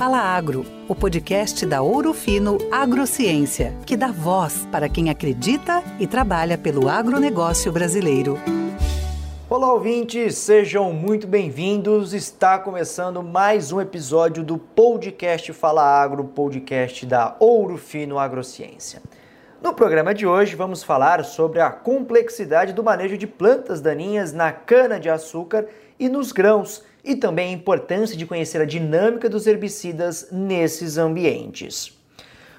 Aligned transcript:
Fala 0.00 0.16
Agro, 0.16 0.64
o 0.88 0.94
podcast 0.94 1.66
da 1.66 1.82
Ouro 1.82 2.14
Fino 2.14 2.56
Agrociência, 2.72 3.76
que 3.84 3.98
dá 3.98 4.06
voz 4.06 4.66
para 4.72 4.88
quem 4.88 5.10
acredita 5.10 5.82
e 5.98 6.06
trabalha 6.06 6.56
pelo 6.56 6.88
agronegócio 6.88 7.70
brasileiro. 7.70 8.38
Olá, 9.46 9.70
ouvintes, 9.70 10.38
sejam 10.38 10.90
muito 10.90 11.26
bem-vindos. 11.26 12.14
Está 12.14 12.58
começando 12.58 13.22
mais 13.22 13.72
um 13.72 13.78
episódio 13.78 14.42
do 14.42 14.56
podcast 14.56 15.52
Fala 15.52 15.82
Agro, 15.82 16.24
podcast 16.24 17.04
da 17.04 17.36
Ouro 17.38 17.76
Fino 17.76 18.18
Agrociência. 18.18 19.02
No 19.60 19.74
programa 19.74 20.14
de 20.14 20.26
hoje, 20.26 20.56
vamos 20.56 20.82
falar 20.82 21.22
sobre 21.26 21.60
a 21.60 21.68
complexidade 21.68 22.72
do 22.72 22.82
manejo 22.82 23.18
de 23.18 23.26
plantas 23.26 23.82
daninhas 23.82 24.32
na 24.32 24.50
cana-de-açúcar 24.50 25.66
e 25.98 26.08
nos 26.08 26.32
grãos 26.32 26.88
e 27.04 27.16
também 27.16 27.50
a 27.50 27.56
importância 27.56 28.16
de 28.16 28.26
conhecer 28.26 28.60
a 28.60 28.66
dinâmica 28.66 29.28
dos 29.28 29.46
herbicidas 29.46 30.28
nesses 30.30 30.98
ambientes. 30.98 31.98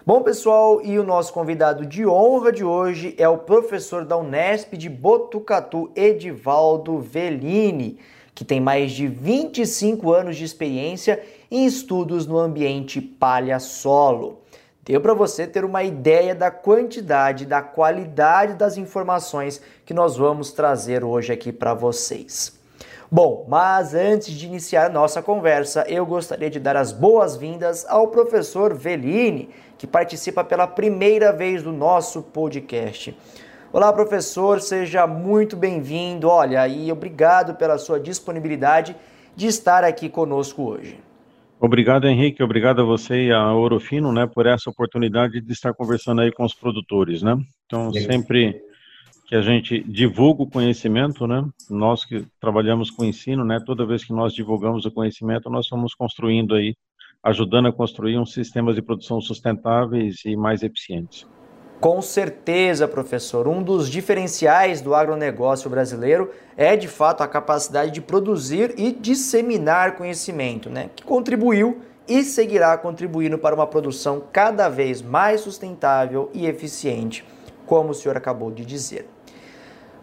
Bom, 0.03 0.23
pessoal, 0.23 0.81
e 0.84 0.98
o 0.98 1.03
nosso 1.03 1.31
convidado 1.31 1.85
de 1.85 2.07
honra 2.07 2.51
de 2.51 2.63
hoje 2.63 3.13
é 3.20 3.29
o 3.29 3.38
professor 3.38 4.03
da 4.03 4.17
Unesp 4.17 4.73
de 4.75 4.89
Botucatu, 4.89 5.91
Edivaldo 5.95 6.98
Vellini, 6.99 7.99
que 8.34 8.43
tem 8.43 8.59
mais 8.59 8.93
de 8.93 9.07
25 9.07 10.12
anos 10.12 10.38
de 10.38 10.43
experiência 10.43 11.21
em 11.51 11.65
estudos 11.65 12.26
no 12.26 12.39
ambiente 12.39 12.99
palha-solo. 12.99 14.39
Deu 14.84 14.99
para 14.99 15.13
você 15.13 15.45
ter 15.45 15.63
uma 15.63 15.84
ideia 15.84 16.34
da 16.34 16.49
quantidade, 16.49 17.45
da 17.45 17.62
qualidade 17.62 18.55
das 18.55 18.77
informações 18.77 19.62
que 19.85 19.93
nós 19.93 20.17
vamos 20.17 20.51
trazer 20.51 21.03
hoje 21.03 21.31
aqui 21.31 21.51
para 21.51 21.76
vocês. 21.76 22.59
Bom, 23.13 23.45
mas 23.45 23.93
antes 23.93 24.33
de 24.33 24.45
iniciar 24.45 24.89
nossa 24.89 25.21
conversa, 25.21 25.83
eu 25.89 26.05
gostaria 26.05 26.49
de 26.49 26.61
dar 26.61 26.77
as 26.77 26.93
boas-vindas 26.93 27.85
ao 27.89 28.07
professor 28.07 28.73
Veline, 28.73 29.49
que 29.77 29.85
participa 29.85 30.45
pela 30.45 30.65
primeira 30.65 31.34
vez 31.34 31.62
do 31.62 31.73
nosso 31.73 32.21
podcast. 32.21 33.13
Olá, 33.73 33.91
professor, 33.91 34.62
seja 34.62 35.05
muito 35.05 35.57
bem-vindo. 35.57 36.29
Olha, 36.29 36.65
e 36.70 36.89
obrigado 36.89 37.55
pela 37.55 37.77
sua 37.77 37.99
disponibilidade 37.99 38.95
de 39.35 39.48
estar 39.48 39.84
aqui 39.84 40.07
conosco 40.07 40.63
hoje. 40.63 40.98
Obrigado, 41.59 42.07
Henrique. 42.07 42.41
Obrigado 42.41 42.82
a 42.82 42.85
você 42.85 43.26
e 43.26 43.32
a 43.34 43.54
Orofino, 43.54 44.13
né, 44.13 44.26
por 44.26 44.45
essa 44.45 44.70
oportunidade 44.70 45.41
de 45.41 45.51
estar 45.51 45.73
conversando 45.73 46.21
aí 46.21 46.32
com 46.32 46.45
os 46.45 46.54
produtores, 46.54 47.21
né? 47.21 47.37
Então, 47.65 47.91
sempre 47.91 48.70
que 49.32 49.35
a 49.37 49.41
gente 49.41 49.82
divulga 49.84 50.43
o 50.43 50.46
conhecimento, 50.46 51.26
né? 51.26 51.41
Nós 51.70 52.04
que 52.04 52.26
trabalhamos 52.37 52.91
com 52.91 53.05
ensino, 53.05 53.46
né? 53.46 53.62
Toda 53.65 53.85
vez 53.85 54.04
que 54.04 54.12
nós 54.12 54.34
divulgamos 54.34 54.85
o 54.85 54.91
conhecimento, 54.91 55.49
nós 55.49 55.68
estamos 55.68 55.96
construindo 55.96 56.54
aí, 56.54 56.76
ajudando 57.23 57.70
a 57.70 57.71
construir 57.71 58.18
um 58.18 58.26
sistemas 58.26 58.76
de 58.76 58.82
produção 58.82 59.21
sustentáveis 59.21 60.26
e 60.26 60.35
mais 60.35 60.63
eficientes. 60.63 61.26
Com 61.79 62.01
certeza, 62.01 62.90
professor. 62.90 63.48
Um 63.48 63.63
dos 63.63 63.90
diferenciais 63.90 64.81
do 64.81 64.94
agronegócio 64.94 65.69
brasileiro 65.69 66.29
é, 66.57 66.75
de 66.75 66.90
fato, 66.90 67.22
a 67.22 67.28
capacidade 67.28 67.91
de 67.91 68.01
produzir 68.01 68.73
e 68.78 68.91
disseminar 68.91 69.95
conhecimento, 69.95 70.69
né? 70.69 70.90
Que 70.94 71.06
contribuiu 71.06 71.79
e 72.06 72.22
seguirá 72.23 72.78
contribuindo 72.78 73.38
para 73.38 73.56
uma 73.56 73.66
produção 73.66 74.22
cada 74.34 74.68
vez 74.68 75.01
mais 75.01 75.40
sustentável 75.40 76.29
e 76.34 76.47
eficiente, 76.47 77.23
como 77.66 77.91
o 77.91 77.94
senhor 77.94 78.18
acabou 78.18 78.51
de 78.51 78.66
dizer. 78.66 79.07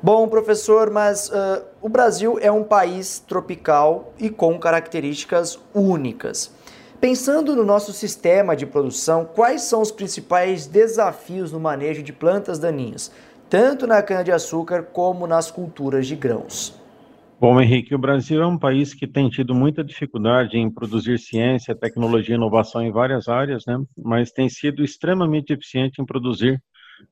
Bom, 0.00 0.28
professor, 0.28 0.90
mas 0.90 1.28
uh, 1.28 1.64
o 1.82 1.88
Brasil 1.88 2.38
é 2.40 2.52
um 2.52 2.62
país 2.62 3.18
tropical 3.18 4.14
e 4.16 4.30
com 4.30 4.56
características 4.56 5.58
únicas. 5.74 6.56
Pensando 7.00 7.56
no 7.56 7.64
nosso 7.64 7.92
sistema 7.92 8.54
de 8.54 8.64
produção, 8.64 9.24
quais 9.24 9.62
são 9.62 9.82
os 9.82 9.90
principais 9.90 10.68
desafios 10.68 11.50
no 11.50 11.58
manejo 11.58 12.00
de 12.00 12.12
plantas 12.12 12.60
daninhas, 12.60 13.12
tanto 13.50 13.88
na 13.88 14.00
cana-de-açúcar 14.00 14.84
como 14.84 15.26
nas 15.26 15.50
culturas 15.50 16.06
de 16.06 16.14
grãos? 16.14 16.80
Bom, 17.40 17.60
Henrique, 17.60 17.92
o 17.92 17.98
Brasil 17.98 18.40
é 18.40 18.46
um 18.46 18.58
país 18.58 18.94
que 18.94 19.06
tem 19.06 19.28
tido 19.28 19.52
muita 19.52 19.82
dificuldade 19.82 20.58
em 20.58 20.70
produzir 20.70 21.18
ciência, 21.18 21.74
tecnologia 21.74 22.36
e 22.36 22.38
inovação 22.38 22.82
em 22.82 22.92
várias 22.92 23.28
áreas, 23.28 23.64
né? 23.66 23.76
mas 23.96 24.30
tem 24.30 24.48
sido 24.48 24.84
extremamente 24.84 25.52
eficiente 25.52 26.00
em 26.00 26.06
produzir 26.06 26.62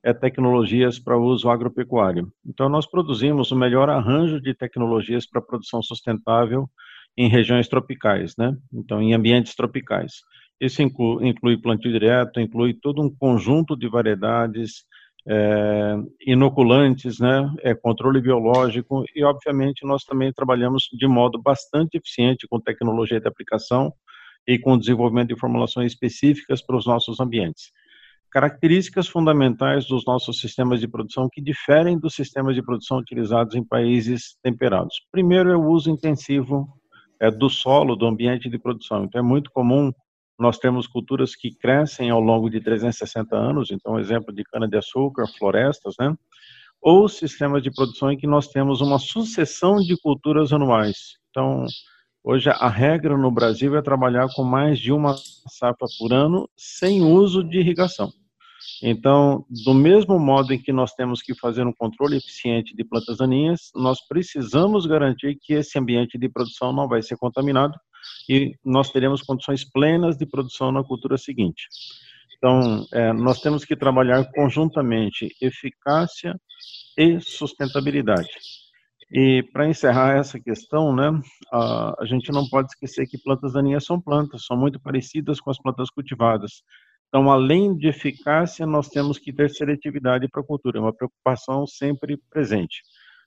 é, 0.03 0.13
tecnologias 0.13 0.99
para 0.99 1.17
uso 1.17 1.49
agropecuário. 1.49 2.31
Então, 2.45 2.69
nós 2.69 2.85
produzimos 2.85 3.51
o 3.51 3.55
melhor 3.55 3.89
arranjo 3.89 4.39
de 4.41 4.53
tecnologias 4.53 5.25
para 5.25 5.41
produção 5.41 5.81
sustentável 5.81 6.69
em 7.17 7.27
regiões 7.27 7.67
tropicais, 7.67 8.35
né? 8.37 8.55
Então, 8.73 9.01
em 9.01 9.13
ambientes 9.13 9.55
tropicais. 9.55 10.21
Isso 10.59 10.81
inclui, 10.81 11.57
plantio 11.57 11.91
direto, 11.91 12.39
inclui 12.39 12.73
todo 12.73 13.01
um 13.01 13.13
conjunto 13.13 13.75
de 13.75 13.87
variedades, 13.87 14.85
é, 15.27 15.95
inoculantes, 16.25 17.19
né, 17.19 17.53
é, 17.61 17.75
controle 17.75 18.21
biológico 18.21 19.03
e, 19.13 19.23
obviamente, 19.23 19.85
nós 19.85 20.03
também 20.03 20.31
trabalhamos 20.31 20.87
de 20.93 21.05
modo 21.05 21.39
bastante 21.39 21.97
eficiente 21.97 22.47
com 22.47 22.61
tecnologia 22.61 23.19
de 23.19 23.27
aplicação 23.27 23.93
e 24.47 24.57
com 24.57 24.77
desenvolvimento 24.77 25.29
de 25.29 25.39
formulações 25.39 25.91
específicas 25.91 26.61
para 26.65 26.77
os 26.77 26.85
nossos 26.85 27.19
ambientes 27.19 27.71
características 28.31 29.07
fundamentais 29.07 29.85
dos 29.85 30.05
nossos 30.05 30.39
sistemas 30.39 30.79
de 30.79 30.87
produção 30.87 31.29
que 31.31 31.41
diferem 31.41 31.97
dos 31.97 32.13
sistemas 32.13 32.55
de 32.55 32.61
produção 32.61 32.97
utilizados 32.97 33.55
em 33.55 33.63
países 33.63 34.37
temperados. 34.43 35.01
Primeiro 35.11 35.49
é 35.49 35.55
o 35.55 35.67
uso 35.67 35.89
intensivo 35.89 36.67
é, 37.19 37.31
do 37.31 37.49
solo, 37.49 37.95
do 37.95 38.05
ambiente 38.05 38.49
de 38.49 38.59
produção. 38.59 39.05
Então 39.05 39.19
é 39.19 39.23
muito 39.23 39.51
comum 39.51 39.91
nós 40.39 40.59
termos 40.59 40.85
culturas 40.85 41.35
que 41.35 41.55
crescem 41.55 42.09
ao 42.09 42.21
longo 42.21 42.49
de 42.49 42.61
360 42.61 43.35
anos, 43.35 43.71
então 43.71 43.99
exemplo 43.99 44.33
de 44.33 44.43
cana-de-açúcar, 44.43 45.25
florestas, 45.37 45.95
né? 45.99 46.13
Ou 46.79 47.09
sistemas 47.09 47.63
de 47.63 47.71
produção 47.71 48.11
em 48.11 48.17
que 48.17 48.27
nós 48.27 48.47
temos 48.47 48.81
uma 48.81 48.99
sucessão 48.99 49.77
de 49.77 49.99
culturas 49.99 50.53
anuais. 50.53 51.17
Então, 51.31 51.65
Hoje, 52.29 52.49
a 52.49 52.67
regra 52.67 53.17
no 53.17 53.31
Brasil 53.31 53.73
é 53.77 53.81
trabalhar 53.81 54.27
com 54.35 54.43
mais 54.43 54.77
de 54.79 54.91
uma 54.91 55.15
safra 55.47 55.87
por 55.97 56.11
ano 56.11 56.49
sem 56.57 57.01
uso 57.01 57.41
de 57.41 57.59
irrigação. 57.59 58.11
Então, 58.83 59.45
do 59.63 59.73
mesmo 59.73 60.19
modo 60.19 60.53
em 60.53 60.59
que 60.59 60.73
nós 60.73 60.91
temos 60.91 61.21
que 61.21 61.33
fazer 61.33 61.65
um 61.65 61.71
controle 61.71 62.17
eficiente 62.17 62.75
de 62.75 62.83
plantas 62.83 63.19
daninhas, 63.19 63.71
nós 63.73 64.05
precisamos 64.05 64.85
garantir 64.85 65.37
que 65.41 65.53
esse 65.53 65.79
ambiente 65.79 66.17
de 66.17 66.27
produção 66.27 66.73
não 66.73 66.85
vai 66.85 67.01
ser 67.01 67.15
contaminado 67.15 67.75
e 68.27 68.55
nós 68.61 68.91
teremos 68.91 69.21
condições 69.21 69.63
plenas 69.63 70.17
de 70.17 70.25
produção 70.25 70.69
na 70.69 70.83
cultura 70.83 71.17
seguinte. 71.17 71.69
Então, 72.35 72.85
é, 72.91 73.13
nós 73.13 73.39
temos 73.39 73.63
que 73.63 73.73
trabalhar 73.73 74.29
conjuntamente 74.33 75.33
eficácia 75.41 76.35
e 76.97 77.21
sustentabilidade. 77.21 78.66
E 79.11 79.41
para 79.53 79.67
encerrar 79.67 80.17
essa 80.17 80.39
questão, 80.39 80.93
né, 80.93 81.21
a, 81.51 82.03
a, 82.03 82.05
gente 82.05 82.29
não 82.31 82.47
pode 82.49 82.69
esquecer 82.69 83.07
que 83.07 83.17
plantas 83.17 83.53
daninhas 83.53 83.85
são 83.85 84.01
plantas, 84.01 84.45
são 84.45 84.57
muito 84.57 84.79
parecidas 84.79 85.39
com 85.39 85.49
as 85.49 85.57
plantas 85.57 85.89
cultivadas. 85.89 86.61
Então, 87.07 87.31
além 87.31 87.75
de 87.77 87.87
eficácia, 87.87 88.65
nós 88.65 88.89
temos 88.89 89.17
que 89.17 89.31
ter 89.31 89.49
seletividade 89.49 90.27
para 90.27 90.41
a 90.41 90.45
cultura, 90.45 90.77
é 90.77 90.81
uma 90.81 90.93
preocupação 90.93 91.65
sempre 91.65 92.17
presente. 92.29 92.81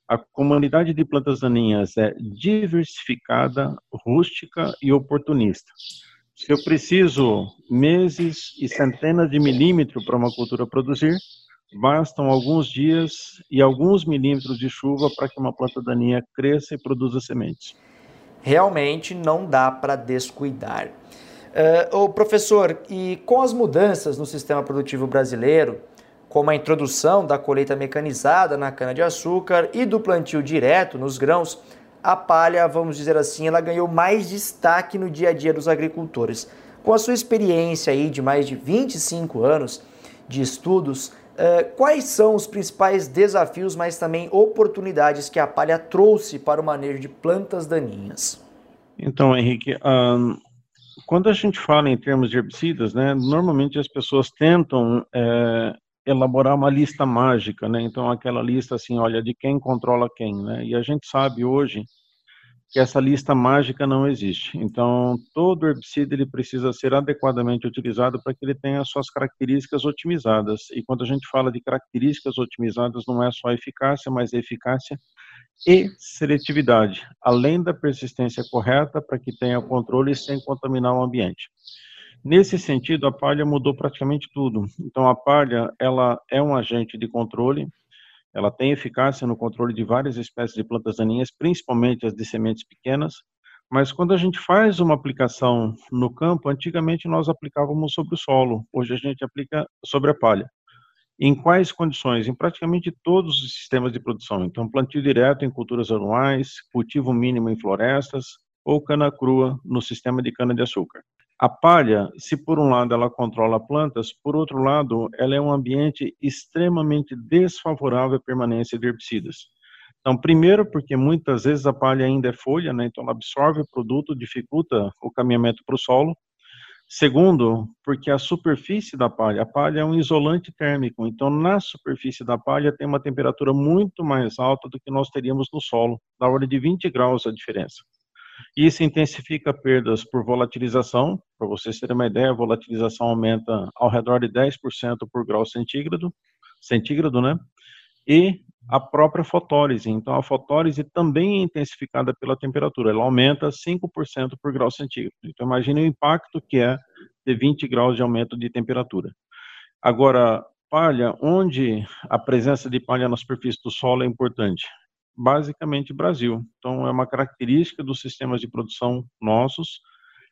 A 0.06 0.18
comunidade 0.18 0.92
de 0.92 1.04
plantas 1.04 1.40
daninhas 1.40 1.96
é 1.96 2.12
diversificada, 2.20 3.74
rústica 4.04 4.74
e 4.82 4.92
oportunista. 4.92 5.70
Se 6.34 6.52
eu 6.52 6.62
preciso 6.62 7.46
meses 7.70 8.52
e 8.60 8.68
centenas 8.68 9.30
de 9.30 9.38
milímetros 9.38 10.04
para 10.04 10.16
uma 10.16 10.34
cultura 10.34 10.66
produzir, 10.66 11.16
bastam 11.72 12.26
alguns 12.26 12.66
dias 12.66 13.42
e 13.50 13.62
alguns 13.62 14.04
milímetros 14.04 14.58
de 14.58 14.68
chuva 14.68 15.08
para 15.16 15.28
que 15.28 15.38
uma 15.38 15.52
planta 15.52 15.80
daninha 15.80 16.24
cresça 16.34 16.74
e 16.74 16.78
produza 16.78 17.20
sementes. 17.20 17.76
Realmente 18.42 19.14
não 19.14 19.46
dá 19.46 19.70
para 19.70 19.96
descuidar. 19.96 20.88
Uh, 21.92 22.08
professor, 22.08 22.78
e 22.88 23.20
com 23.26 23.42
as 23.42 23.52
mudanças 23.52 24.16
no 24.16 24.24
sistema 24.24 24.62
produtivo 24.62 25.06
brasileiro, 25.06 25.80
como 26.28 26.48
a 26.50 26.54
introdução 26.54 27.26
da 27.26 27.36
colheita 27.36 27.74
mecanizada 27.74 28.56
na 28.56 28.70
cana-de-açúcar 28.70 29.68
e 29.72 29.84
do 29.84 29.98
plantio 29.98 30.42
direto 30.42 30.96
nos 30.96 31.18
grãos, 31.18 31.60
a 32.02 32.14
palha, 32.16 32.66
vamos 32.68 32.96
dizer 32.96 33.16
assim, 33.16 33.48
ela 33.48 33.60
ganhou 33.60 33.86
mais 33.88 34.28
destaque 34.28 34.96
no 34.96 35.10
dia 35.10 35.30
a 35.30 35.32
dia 35.32 35.52
dos 35.52 35.68
agricultores. 35.68 36.48
Com 36.82 36.94
a 36.94 36.98
sua 36.98 37.14
experiência 37.14 37.92
aí 37.92 38.08
de 38.08 38.22
mais 38.22 38.46
de 38.46 38.54
25 38.54 39.42
anos 39.42 39.82
de 40.28 40.40
estudos, 40.40 41.12
quais 41.76 42.04
são 42.04 42.34
os 42.34 42.46
principais 42.46 43.08
desafios, 43.08 43.74
mas 43.74 43.98
também 43.98 44.28
oportunidades 44.30 45.28
que 45.28 45.38
a 45.38 45.46
palha 45.46 45.78
trouxe 45.78 46.38
para 46.38 46.60
o 46.60 46.64
manejo 46.64 47.00
de 47.00 47.08
plantas 47.08 47.66
daninhas? 47.66 48.44
Então, 48.98 49.36
Henrique, 49.36 49.76
um, 49.84 50.36
quando 51.06 51.28
a 51.28 51.32
gente 51.32 51.58
fala 51.58 51.88
em 51.88 51.96
termos 51.96 52.30
de 52.30 52.36
herbicidas, 52.36 52.92
né, 52.92 53.14
normalmente 53.14 53.78
as 53.78 53.88
pessoas 53.88 54.30
tentam 54.30 55.04
é, 55.14 55.74
elaborar 56.06 56.54
uma 56.54 56.68
lista 56.68 57.06
mágica, 57.06 57.68
né? 57.68 57.80
Então, 57.80 58.10
aquela 58.10 58.42
lista 58.42 58.74
assim, 58.74 58.98
olha, 58.98 59.22
de 59.22 59.34
quem 59.34 59.58
controla 59.58 60.08
quem, 60.14 60.34
né? 60.42 60.64
E 60.64 60.74
a 60.74 60.82
gente 60.82 61.06
sabe 61.06 61.44
hoje 61.44 61.84
que 62.70 62.78
essa 62.78 63.00
lista 63.00 63.34
mágica 63.34 63.84
não 63.84 64.06
existe. 64.06 64.56
Então, 64.56 65.18
todo 65.34 65.66
herbicida 65.66 66.14
ele 66.14 66.24
precisa 66.24 66.72
ser 66.72 66.94
adequadamente 66.94 67.66
utilizado 67.66 68.22
para 68.22 68.32
que 68.32 68.44
ele 68.44 68.54
tenha 68.54 68.84
suas 68.84 69.10
características 69.10 69.84
otimizadas. 69.84 70.70
E 70.70 70.82
quando 70.84 71.02
a 71.02 71.06
gente 71.06 71.28
fala 71.28 71.50
de 71.50 71.60
características 71.60 72.38
otimizadas, 72.38 73.02
não 73.08 73.24
é 73.24 73.30
só 73.32 73.50
eficácia, 73.50 74.10
mas 74.10 74.32
eficácia 74.32 74.96
e 75.66 75.88
seletividade, 75.98 77.06
além 77.20 77.60
da 77.60 77.74
persistência 77.74 78.44
correta 78.48 79.02
para 79.02 79.18
que 79.18 79.36
tenha 79.36 79.60
controle 79.60 80.14
sem 80.14 80.40
contaminar 80.40 80.94
o 80.94 81.02
ambiente. 81.02 81.50
Nesse 82.24 82.56
sentido, 82.56 83.06
a 83.06 83.12
palha 83.12 83.44
mudou 83.44 83.74
praticamente 83.74 84.28
tudo. 84.32 84.64
Então, 84.78 85.08
a 85.08 85.14
palha 85.14 85.72
ela 85.80 86.20
é 86.30 86.40
um 86.40 86.54
agente 86.54 86.96
de 86.96 87.08
controle 87.08 87.66
ela 88.34 88.50
tem 88.50 88.72
eficácia 88.72 89.26
no 89.26 89.36
controle 89.36 89.74
de 89.74 89.84
várias 89.84 90.16
espécies 90.16 90.54
de 90.54 90.64
plantas 90.64 90.96
daninhas, 90.96 91.30
principalmente 91.30 92.06
as 92.06 92.14
de 92.14 92.24
sementes 92.24 92.64
pequenas, 92.64 93.14
mas 93.70 93.92
quando 93.92 94.12
a 94.12 94.16
gente 94.16 94.38
faz 94.38 94.80
uma 94.80 94.94
aplicação 94.94 95.74
no 95.92 96.12
campo, 96.12 96.48
antigamente 96.48 97.06
nós 97.06 97.28
aplicávamos 97.28 97.92
sobre 97.92 98.14
o 98.14 98.18
solo, 98.18 98.66
hoje 98.72 98.94
a 98.94 98.96
gente 98.96 99.24
aplica 99.24 99.64
sobre 99.84 100.10
a 100.10 100.14
palha. 100.14 100.50
Em 101.20 101.34
quais 101.34 101.70
condições? 101.70 102.26
Em 102.26 102.34
praticamente 102.34 102.90
todos 103.04 103.42
os 103.44 103.52
sistemas 103.52 103.92
de 103.92 104.00
produção. 104.00 104.44
Então, 104.44 104.68
plantio 104.68 105.02
direto 105.02 105.44
em 105.44 105.50
culturas 105.50 105.90
anuais, 105.90 106.62
cultivo 106.72 107.12
mínimo 107.12 107.48
em 107.48 107.58
florestas 107.60 108.24
ou 108.64 108.82
cana 108.82 109.12
crua 109.12 109.60
no 109.64 109.80
sistema 109.80 110.20
de 110.20 110.32
cana-de-açúcar. 110.32 111.02
A 111.42 111.48
palha, 111.48 112.10
se 112.18 112.36
por 112.36 112.58
um 112.58 112.68
lado 112.68 112.92
ela 112.92 113.08
controla 113.08 113.58
plantas, 113.58 114.12
por 114.12 114.36
outro 114.36 114.62
lado, 114.62 115.08
ela 115.18 115.34
é 115.34 115.40
um 115.40 115.50
ambiente 115.50 116.14
extremamente 116.20 117.16
desfavorável 117.16 118.18
à 118.18 118.20
permanência 118.20 118.78
de 118.78 118.86
herbicidas. 118.86 119.46
Então, 120.00 120.18
primeiro, 120.18 120.70
porque 120.70 120.94
muitas 120.96 121.44
vezes 121.44 121.64
a 121.64 121.72
palha 121.72 122.04
ainda 122.04 122.28
é 122.28 122.32
folha, 122.34 122.74
né? 122.74 122.84
então 122.84 123.02
ela 123.02 123.12
absorve 123.12 123.62
o 123.62 123.66
produto, 123.72 124.14
dificulta 124.14 124.92
o 125.00 125.10
caminhamento 125.10 125.62
para 125.64 125.76
o 125.76 125.78
solo. 125.78 126.14
Segundo, 126.86 127.66
porque 127.82 128.10
a 128.10 128.18
superfície 128.18 128.94
da 128.94 129.08
palha, 129.08 129.40
a 129.40 129.46
palha 129.46 129.80
é 129.80 129.84
um 129.84 129.94
isolante 129.94 130.52
térmico, 130.52 131.06
então 131.06 131.30
na 131.30 131.58
superfície 131.58 132.22
da 132.22 132.36
palha 132.36 132.70
tem 132.70 132.86
uma 132.86 133.00
temperatura 133.00 133.54
muito 133.54 134.04
mais 134.04 134.38
alta 134.38 134.68
do 134.68 134.78
que 134.78 134.90
nós 134.90 135.08
teríamos 135.08 135.48
no 135.54 135.60
solo, 135.60 135.98
da 136.18 136.28
ordem 136.28 136.48
de 136.50 136.58
20 136.58 136.90
graus 136.90 137.26
a 137.26 137.32
diferença. 137.32 137.82
Isso 138.56 138.82
intensifica 138.82 139.52
perdas 139.52 140.04
por 140.04 140.24
volatilização. 140.24 141.20
Para 141.38 141.48
vocês 141.48 141.78
terem 141.78 141.94
uma 141.94 142.06
ideia, 142.06 142.30
a 142.30 142.34
volatilização 142.34 143.08
aumenta 143.08 143.68
ao 143.74 143.88
redor 143.88 144.20
de 144.20 144.28
10% 144.28 145.08
por 145.12 145.24
grau 145.24 145.44
centígrado, 145.46 146.12
centígrado, 146.60 147.20
né? 147.20 147.38
E 148.06 148.40
a 148.68 148.78
própria 148.78 149.24
fotólise. 149.24 149.90
Então, 149.90 150.14
a 150.14 150.22
fotólise 150.22 150.84
também 150.84 151.40
é 151.40 151.42
intensificada 151.42 152.14
pela 152.14 152.36
temperatura. 152.36 152.90
Ela 152.90 153.02
aumenta 153.02 153.50
5% 153.50 154.36
por 154.40 154.52
grau 154.52 154.70
centígrado. 154.70 155.16
Então, 155.24 155.46
imagine 155.46 155.82
o 155.82 155.86
impacto 155.86 156.40
que 156.40 156.58
é 156.58 156.78
de 157.26 157.34
20 157.34 157.66
graus 157.68 157.96
de 157.96 158.02
aumento 158.02 158.38
de 158.38 158.50
temperatura. 158.50 159.10
Agora, 159.82 160.44
palha, 160.68 161.16
onde 161.20 161.84
a 162.08 162.18
presença 162.18 162.70
de 162.70 162.78
palha 162.78 163.08
na 163.08 163.16
superfície 163.16 163.58
do 163.64 163.70
solo 163.70 164.02
é 164.02 164.06
importante? 164.06 164.64
Basicamente 165.20 165.92
Brasil. 165.92 166.42
Então, 166.58 166.86
é 166.86 166.90
uma 166.90 167.06
característica 167.06 167.84
dos 167.84 168.00
sistemas 168.00 168.40
de 168.40 168.48
produção 168.48 169.04
nossos. 169.20 169.80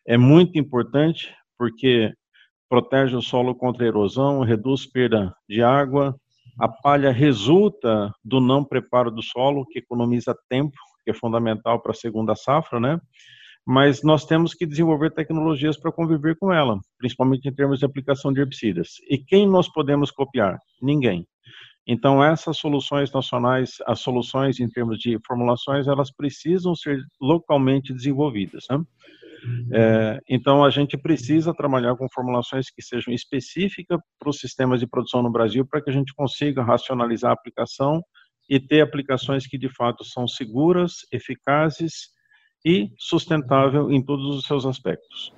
É 0.07 0.17
muito 0.17 0.59
importante 0.59 1.35
porque 1.59 2.15
protege 2.71 3.15
o 3.15 3.21
solo 3.21 3.55
contra 3.55 3.87
erosão, 3.87 4.41
reduz 4.41 4.87
perda 4.87 5.35
de 5.47 5.63
água. 5.63 6.17
A 6.59 6.69
palha 6.69 7.13
resulta 7.13 8.11
do 8.25 8.41
não 8.41 8.65
preparo 8.65 9.11
do 9.11 9.23
solo, 9.23 9.67
que 9.67 9.79
economiza 9.79 10.35
tempo, 10.49 10.77
que 11.05 11.11
é 11.11 11.15
fundamental 11.15 11.81
para 11.83 11.93
a 11.93 11.95
segunda 11.95 12.35
safra, 12.35 12.81
né? 12.81 12.99
Mas 13.67 14.03
nós 14.03 14.25
temos 14.25 14.55
que 14.55 14.65
desenvolver 14.65 15.11
tecnologias 15.11 15.77
para 15.77 15.93
conviver 15.93 16.37
com 16.39 16.51
ela, 16.51 16.79
principalmente 16.97 17.47
em 17.47 17.53
termos 17.55 17.79
de 17.81 17.85
aplicação 17.85 18.33
de 18.33 18.41
herbicidas. 18.41 18.93
E 19.11 19.19
quem 19.19 19.47
nós 19.47 19.71
podemos 19.71 20.11
copiar? 20.11 20.59
Ninguém. 20.81 21.27
Então, 21.91 22.23
essas 22.23 22.59
soluções 22.59 23.11
nacionais, 23.11 23.79
as 23.87 24.01
soluções 24.01 24.61
em 24.61 24.69
termos 24.69 24.99
de 24.99 25.19
formulações, 25.27 25.89
elas 25.89 26.11
precisam 26.11 26.75
ser 26.75 27.01
localmente 27.19 27.95
desenvolvidas. 27.95 28.67
Né? 28.71 28.85
É, 29.73 30.21
então, 30.29 30.63
a 30.63 30.69
gente 30.69 30.99
precisa 30.99 31.55
trabalhar 31.55 31.97
com 31.97 32.07
formulações 32.13 32.69
que 32.69 32.83
sejam 32.83 33.15
específicas 33.15 33.99
para 34.19 34.29
os 34.29 34.39
sistemas 34.39 34.81
de 34.81 34.87
produção 34.87 35.23
no 35.23 35.33
Brasil, 35.33 35.67
para 35.67 35.81
que 35.81 35.89
a 35.89 35.93
gente 35.93 36.13
consiga 36.13 36.63
racionalizar 36.63 37.31
a 37.31 37.35
aplicação 37.35 38.03
e 38.51 38.61
ter 38.61 38.83
aplicações 38.83 39.47
que, 39.47 39.57
de 39.57 39.71
fato, 39.75 40.05
são 40.05 40.29
seguras, 40.29 41.07
eficazes 41.11 42.11
e 42.63 42.91
sustentável 42.99 43.91
em 43.91 44.05
todos 44.05 44.27
os 44.37 44.45
seus 44.45 44.67
aspectos. 44.67 45.33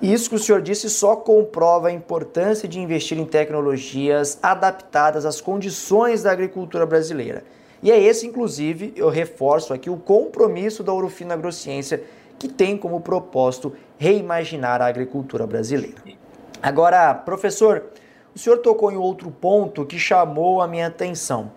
Isso 0.00 0.28
que 0.28 0.36
o 0.36 0.38
senhor 0.38 0.60
disse 0.60 0.90
só 0.90 1.16
comprova 1.16 1.88
a 1.88 1.92
importância 1.92 2.68
de 2.68 2.78
investir 2.78 3.18
em 3.18 3.24
tecnologias 3.24 4.38
adaptadas 4.42 5.24
às 5.24 5.40
condições 5.40 6.22
da 6.22 6.30
agricultura 6.30 6.84
brasileira. 6.84 7.44
E 7.82 7.90
é 7.90 7.98
esse, 7.98 8.26
inclusive, 8.26 8.92
eu 8.94 9.08
reforço 9.08 9.72
aqui 9.72 9.88
o 9.88 9.96
compromisso 9.96 10.82
da 10.82 10.92
Urufina 10.92 11.34
Agrociência, 11.34 12.02
que 12.38 12.46
tem 12.46 12.76
como 12.76 13.00
propósito 13.00 13.72
reimaginar 13.96 14.82
a 14.82 14.86
agricultura 14.86 15.46
brasileira. 15.46 15.96
Agora, 16.62 17.14
professor, 17.14 17.84
o 18.34 18.38
senhor 18.38 18.58
tocou 18.58 18.92
em 18.92 18.96
outro 18.96 19.30
ponto 19.30 19.86
que 19.86 19.98
chamou 19.98 20.60
a 20.60 20.68
minha 20.68 20.88
atenção. 20.88 21.50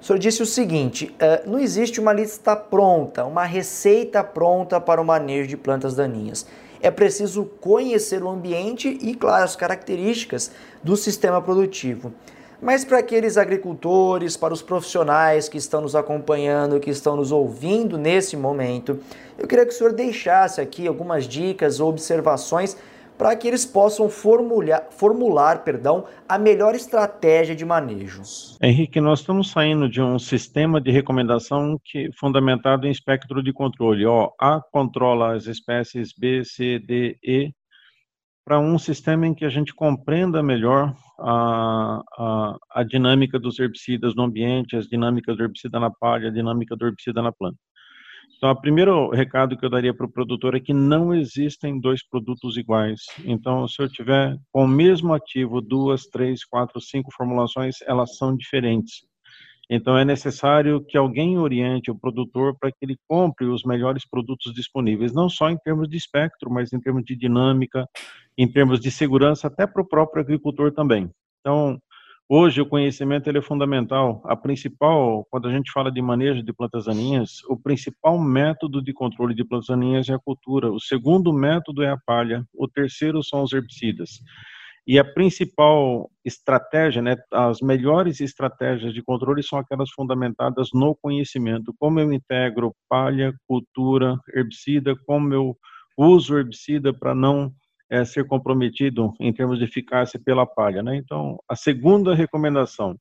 O 0.00 0.04
senhor 0.04 0.18
disse 0.18 0.42
o 0.42 0.46
seguinte: 0.46 1.14
eh, 1.18 1.42
não 1.46 1.60
existe 1.60 2.00
uma 2.00 2.12
lista 2.12 2.56
pronta, 2.56 3.24
uma 3.24 3.44
receita 3.44 4.24
pronta 4.24 4.80
para 4.80 5.00
o 5.00 5.04
manejo 5.04 5.48
de 5.48 5.56
plantas 5.56 5.94
daninhas 5.94 6.44
é 6.84 6.90
preciso 6.90 7.46
conhecer 7.62 8.22
o 8.22 8.28
ambiente 8.28 8.98
e, 9.00 9.14
claro, 9.14 9.42
as 9.42 9.56
características 9.56 10.50
do 10.82 10.98
sistema 10.98 11.40
produtivo. 11.40 12.12
Mas 12.60 12.84
para 12.84 12.98
aqueles 12.98 13.38
agricultores, 13.38 14.36
para 14.36 14.52
os 14.52 14.60
profissionais 14.60 15.48
que 15.48 15.56
estão 15.56 15.80
nos 15.80 15.96
acompanhando, 15.96 16.78
que 16.78 16.90
estão 16.90 17.16
nos 17.16 17.32
ouvindo 17.32 17.96
nesse 17.96 18.36
momento, 18.36 18.98
eu 19.38 19.46
queria 19.48 19.64
que 19.64 19.72
o 19.72 19.74
senhor 19.74 19.94
deixasse 19.94 20.60
aqui 20.60 20.86
algumas 20.86 21.24
dicas 21.24 21.80
ou 21.80 21.88
observações 21.88 22.76
para 23.16 23.34
que 23.36 23.46
eles 23.46 23.64
possam 23.64 24.08
formular, 24.08 24.88
formular 24.90 25.64
perdão, 25.64 26.04
a 26.28 26.38
melhor 26.38 26.74
estratégia 26.74 27.54
de 27.54 27.64
manejo. 27.64 28.22
Henrique, 28.62 29.00
nós 29.00 29.20
estamos 29.20 29.50
saindo 29.50 29.88
de 29.88 30.02
um 30.02 30.18
sistema 30.18 30.80
de 30.80 30.90
recomendação 30.90 31.78
que 31.84 32.10
fundamentado 32.18 32.86
em 32.86 32.90
espectro 32.90 33.42
de 33.42 33.52
controle. 33.52 34.04
Ó, 34.06 34.30
A 34.40 34.60
controla 34.72 35.34
as 35.34 35.46
espécies 35.46 36.12
B, 36.16 36.44
C, 36.44 36.78
D, 36.78 37.16
E, 37.22 37.52
para 38.44 38.60
um 38.60 38.78
sistema 38.78 39.26
em 39.26 39.34
que 39.34 39.44
a 39.44 39.48
gente 39.48 39.74
compreenda 39.74 40.42
melhor 40.42 40.94
a, 41.18 42.02
a, 42.18 42.56
a 42.70 42.82
dinâmica 42.82 43.38
dos 43.38 43.58
herbicidas 43.58 44.14
no 44.14 44.24
ambiente, 44.24 44.76
as 44.76 44.86
dinâmicas 44.86 45.36
do 45.36 45.42
herbicida 45.42 45.80
na 45.80 45.90
palha, 45.90 46.28
a 46.28 46.32
dinâmica 46.32 46.76
do 46.76 46.86
herbicida 46.86 47.22
na 47.22 47.32
planta. 47.32 47.56
Então, 48.44 48.52
o 48.52 48.60
primeiro 48.60 49.08
recado 49.08 49.56
que 49.56 49.64
eu 49.64 49.70
daria 49.70 49.94
para 49.94 50.04
o 50.04 50.12
produtor 50.12 50.54
é 50.54 50.60
que 50.60 50.74
não 50.74 51.14
existem 51.14 51.80
dois 51.80 52.06
produtos 52.06 52.58
iguais. 52.58 53.00
Então, 53.24 53.66
se 53.66 53.80
eu 53.80 53.88
tiver 53.88 54.36
com 54.52 54.64
o 54.66 54.68
mesmo 54.68 55.14
ativo 55.14 55.62
duas, 55.62 56.02
três, 56.02 56.44
quatro, 56.44 56.78
cinco 56.78 57.10
formulações, 57.16 57.76
elas 57.86 58.18
são 58.18 58.36
diferentes. 58.36 58.96
Então, 59.70 59.96
é 59.96 60.04
necessário 60.04 60.84
que 60.84 60.98
alguém 60.98 61.38
oriente 61.38 61.90
o 61.90 61.98
produtor 61.98 62.54
para 62.60 62.70
que 62.70 62.76
ele 62.82 62.98
compre 63.08 63.46
os 63.46 63.64
melhores 63.64 64.06
produtos 64.06 64.52
disponíveis, 64.52 65.14
não 65.14 65.30
só 65.30 65.48
em 65.48 65.56
termos 65.56 65.88
de 65.88 65.96
espectro, 65.96 66.50
mas 66.50 66.70
em 66.70 66.78
termos 66.78 67.02
de 67.02 67.16
dinâmica, 67.16 67.88
em 68.36 68.46
termos 68.46 68.78
de 68.78 68.90
segurança, 68.90 69.46
até 69.46 69.66
para 69.66 69.80
o 69.80 69.88
próprio 69.88 70.22
agricultor 70.22 70.70
também. 70.70 71.10
Então, 71.40 71.78
Hoje 72.28 72.62
o 72.62 72.66
conhecimento 72.66 73.28
ele 73.28 73.38
é 73.38 73.42
fundamental. 73.42 74.22
A 74.24 74.34
principal, 74.34 75.26
quando 75.30 75.46
a 75.46 75.52
gente 75.52 75.70
fala 75.70 75.92
de 75.92 76.00
manejo 76.00 76.42
de 76.42 76.52
plantas 76.54 76.86
daninhas, 76.86 77.42
o 77.50 77.56
principal 77.56 78.18
método 78.18 78.82
de 78.82 78.94
controle 78.94 79.34
de 79.34 79.44
plantas 79.44 79.66
daninhas 79.68 80.08
é 80.08 80.14
a 80.14 80.18
cultura. 80.18 80.72
O 80.72 80.80
segundo 80.80 81.32
método 81.34 81.82
é 81.82 81.90
a 81.90 81.98
palha. 81.98 82.42
O 82.54 82.66
terceiro 82.66 83.22
são 83.22 83.42
os 83.42 83.52
herbicidas. 83.52 84.20
E 84.86 84.98
a 84.98 85.04
principal 85.04 86.10
estratégia, 86.24 87.02
né, 87.02 87.16
as 87.32 87.60
melhores 87.60 88.20
estratégias 88.20 88.94
de 88.94 89.02
controle 89.02 89.42
são 89.42 89.58
aquelas 89.58 89.90
fundamentadas 89.90 90.70
no 90.74 90.94
conhecimento. 90.96 91.74
Como 91.78 92.00
eu 92.00 92.12
integro 92.12 92.74
palha, 92.88 93.34
cultura, 93.46 94.18
herbicida, 94.34 94.94
como 95.06 95.32
eu 95.34 95.56
uso 95.96 96.38
herbicida 96.38 96.92
para 96.92 97.14
não 97.14 97.52
é, 97.94 98.04
ser 98.04 98.26
comprometido 98.26 99.14
em 99.20 99.32
termos 99.32 99.58
de 99.58 99.64
eficácia 99.64 100.18
pela 100.18 100.44
palha. 100.44 100.82
Né? 100.82 100.96
Então, 100.96 101.38
a 101.48 101.54
segunda 101.54 102.12
recomendação, 102.12 102.98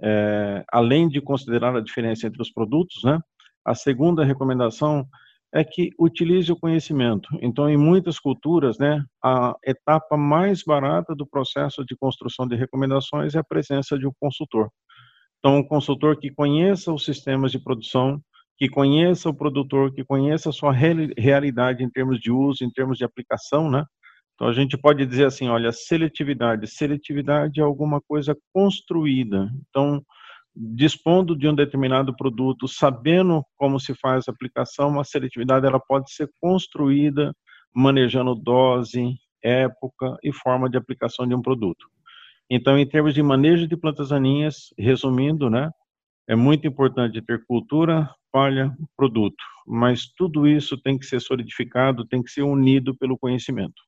é, 0.00 0.64
além 0.72 1.08
de 1.08 1.20
considerar 1.20 1.74
a 1.74 1.80
diferença 1.80 2.28
entre 2.28 2.40
os 2.40 2.52
produtos, 2.52 3.02
né, 3.02 3.18
a 3.64 3.74
segunda 3.74 4.24
recomendação 4.24 5.04
é 5.52 5.64
que 5.64 5.90
utilize 5.98 6.52
o 6.52 6.56
conhecimento. 6.56 7.28
Então, 7.42 7.68
em 7.68 7.76
muitas 7.76 8.20
culturas, 8.20 8.78
né, 8.78 9.02
a 9.24 9.56
etapa 9.64 10.16
mais 10.16 10.62
barata 10.62 11.16
do 11.16 11.26
processo 11.26 11.84
de 11.84 11.96
construção 11.96 12.46
de 12.46 12.54
recomendações 12.54 13.34
é 13.34 13.38
a 13.40 13.44
presença 13.44 13.98
de 13.98 14.06
um 14.06 14.12
consultor. 14.20 14.68
Então, 15.38 15.56
um 15.56 15.64
consultor 15.64 16.16
que 16.16 16.30
conheça 16.30 16.92
os 16.92 17.04
sistemas 17.04 17.50
de 17.50 17.58
produção, 17.58 18.20
que 18.56 18.68
conheça 18.68 19.28
o 19.30 19.34
produtor, 19.34 19.92
que 19.92 20.04
conheça 20.04 20.50
a 20.50 20.52
sua 20.52 20.72
realidade 20.72 21.82
em 21.82 21.90
termos 21.90 22.20
de 22.20 22.30
uso, 22.30 22.62
em 22.62 22.70
termos 22.70 22.98
de 22.98 23.04
aplicação, 23.04 23.70
né? 23.70 23.84
Então 24.38 24.46
a 24.46 24.52
gente 24.52 24.78
pode 24.78 25.04
dizer 25.04 25.26
assim, 25.26 25.48
olha, 25.48 25.72
seletividade, 25.72 26.68
seletividade 26.68 27.58
é 27.58 27.64
alguma 27.64 28.00
coisa 28.00 28.38
construída. 28.54 29.50
Então, 29.68 30.00
dispondo 30.54 31.36
de 31.36 31.48
um 31.48 31.54
determinado 31.54 32.14
produto, 32.14 32.68
sabendo 32.68 33.44
como 33.56 33.80
se 33.80 33.96
faz 33.96 34.28
a 34.28 34.30
aplicação, 34.30 35.00
a 35.00 35.02
seletividade 35.02 35.66
ela 35.66 35.80
pode 35.80 36.12
ser 36.12 36.30
construída 36.40 37.34
manejando 37.74 38.32
dose, 38.36 39.16
época 39.42 40.16
e 40.22 40.32
forma 40.32 40.70
de 40.70 40.76
aplicação 40.76 41.26
de 41.26 41.34
um 41.34 41.42
produto. 41.42 41.88
Então, 42.48 42.78
em 42.78 42.86
termos 42.86 43.14
de 43.14 43.22
manejo 43.24 43.66
de 43.66 43.76
plantas 43.76 44.10
daninhas, 44.10 44.72
resumindo, 44.78 45.50
né, 45.50 45.68
é 46.28 46.36
muito 46.36 46.64
importante 46.64 47.20
ter 47.20 47.44
cultura, 47.44 48.08
palha, 48.32 48.76
produto, 48.96 49.42
mas 49.66 50.06
tudo 50.06 50.46
isso 50.46 50.76
tem 50.76 50.98
que 50.98 51.06
ser 51.06 51.20
solidificado, 51.20 52.06
tem 52.06 52.22
que 52.22 52.30
ser 52.30 52.42
unido 52.42 52.94
pelo 52.96 53.18
conhecimento. 53.18 53.82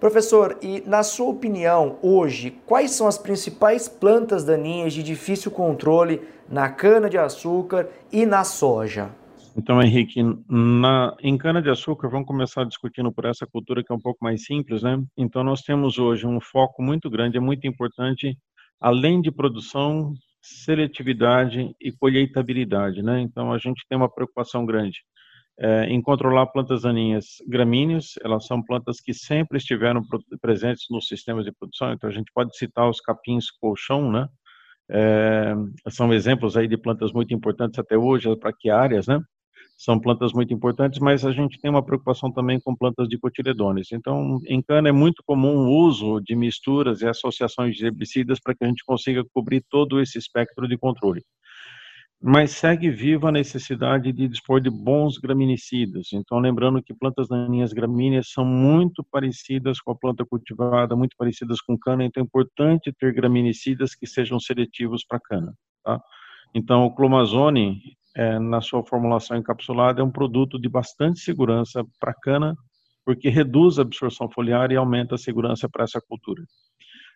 Professor, 0.00 0.58
e 0.62 0.80
na 0.86 1.02
sua 1.02 1.28
opinião, 1.28 1.98
hoje, 2.00 2.52
quais 2.64 2.92
são 2.92 3.06
as 3.06 3.18
principais 3.18 3.86
plantas 3.86 4.44
daninhas 4.44 4.94
de 4.94 5.02
difícil 5.02 5.50
controle 5.50 6.22
na 6.48 6.70
cana-de-açúcar 6.70 7.86
e 8.10 8.24
na 8.24 8.42
soja? 8.42 9.10
Então, 9.54 9.82
Henrique, 9.82 10.22
na, 10.48 11.14
em 11.20 11.36
cana-de-açúcar, 11.36 12.08
vamos 12.08 12.26
começar 12.26 12.64
discutindo 12.64 13.12
por 13.12 13.26
essa 13.26 13.46
cultura 13.46 13.84
que 13.84 13.92
é 13.92 13.94
um 13.94 14.00
pouco 14.00 14.18
mais 14.22 14.44
simples, 14.44 14.82
né? 14.82 15.02
Então, 15.16 15.44
nós 15.44 15.60
temos 15.60 15.98
hoje 15.98 16.26
um 16.26 16.40
foco 16.40 16.82
muito 16.82 17.10
grande, 17.10 17.36
é 17.36 17.40
muito 17.40 17.66
importante, 17.66 18.38
além 18.80 19.20
de 19.20 19.30
produção, 19.30 20.14
seletividade 20.40 21.74
e 21.80 21.92
colheitabilidade, 21.92 23.02
né? 23.02 23.20
Então, 23.20 23.52
a 23.52 23.58
gente 23.58 23.84
tem 23.88 23.96
uma 23.98 24.12
preocupação 24.12 24.64
grande 24.66 25.00
é, 25.60 25.84
em 25.84 26.00
controlar 26.00 26.46
plantas 26.46 26.82
daninhas 26.82 27.36
gramíneas, 27.46 28.14
elas 28.24 28.46
são 28.46 28.62
plantas 28.62 28.98
que 28.98 29.12
sempre 29.12 29.58
estiveram 29.58 30.02
presentes 30.40 30.86
nos 30.90 31.06
sistemas 31.06 31.44
de 31.44 31.52
produção, 31.52 31.92
então 31.92 32.08
a 32.08 32.12
gente 32.12 32.32
pode 32.32 32.56
citar 32.56 32.88
os 32.88 33.00
capins 33.00 33.50
colchão, 33.50 34.10
né? 34.10 34.26
É, 34.90 35.54
são 35.90 36.12
exemplos 36.14 36.56
aí 36.56 36.66
de 36.66 36.78
plantas 36.78 37.12
muito 37.12 37.34
importantes 37.34 37.78
até 37.78 37.96
hoje, 37.96 38.28
as 38.28 38.38
braquiárias, 38.38 39.06
né? 39.06 39.20
São 39.80 39.98
plantas 39.98 40.34
muito 40.34 40.52
importantes, 40.52 40.98
mas 40.98 41.24
a 41.24 41.32
gente 41.32 41.58
tem 41.58 41.70
uma 41.70 41.82
preocupação 41.82 42.30
também 42.30 42.60
com 42.60 42.76
plantas 42.76 43.08
de 43.08 43.16
cotiledones. 43.16 43.90
Então, 43.92 44.38
em 44.46 44.60
cana 44.60 44.90
é 44.90 44.92
muito 44.92 45.22
comum 45.24 45.56
o 45.56 45.86
uso 45.86 46.20
de 46.20 46.36
misturas 46.36 47.00
e 47.00 47.08
associações 47.08 47.76
de 47.76 47.86
herbicidas 47.86 48.38
para 48.38 48.54
que 48.54 48.62
a 48.62 48.66
gente 48.66 48.84
consiga 48.84 49.24
cobrir 49.32 49.64
todo 49.70 49.98
esse 49.98 50.18
espectro 50.18 50.68
de 50.68 50.76
controle. 50.76 51.24
Mas 52.22 52.50
segue 52.50 52.90
viva 52.90 53.30
a 53.30 53.32
necessidade 53.32 54.12
de 54.12 54.28
dispor 54.28 54.60
de 54.60 54.68
bons 54.68 55.16
graminicidas. 55.16 56.08
Então, 56.12 56.38
lembrando 56.38 56.82
que 56.82 56.92
plantas 56.92 57.26
daninhas 57.26 57.72
gramíneas 57.72 58.30
são 58.30 58.44
muito 58.44 59.02
parecidas 59.10 59.80
com 59.80 59.92
a 59.92 59.96
planta 59.96 60.26
cultivada, 60.26 60.94
muito 60.94 61.16
parecidas 61.16 61.58
com 61.62 61.78
cana, 61.78 62.04
então 62.04 62.22
é 62.22 62.26
importante 62.26 62.92
ter 62.92 63.14
graminicidas 63.14 63.94
que 63.94 64.06
sejam 64.06 64.38
seletivos 64.38 65.06
para 65.06 65.18
cana. 65.18 65.54
Tá? 65.82 65.98
Então, 66.54 66.84
o 66.84 66.94
clomazone 66.94 67.80
é, 68.16 68.38
na 68.38 68.60
sua 68.60 68.84
formulação 68.84 69.36
encapsulada, 69.36 70.00
é 70.00 70.04
um 70.04 70.10
produto 70.10 70.60
de 70.60 70.68
bastante 70.68 71.20
segurança 71.20 71.84
para 71.98 72.10
a 72.10 72.20
cana, 72.20 72.56
porque 73.04 73.28
reduz 73.28 73.78
a 73.78 73.82
absorção 73.82 74.28
foliar 74.30 74.70
e 74.72 74.76
aumenta 74.76 75.14
a 75.14 75.18
segurança 75.18 75.68
para 75.68 75.84
essa 75.84 76.00
cultura. 76.00 76.42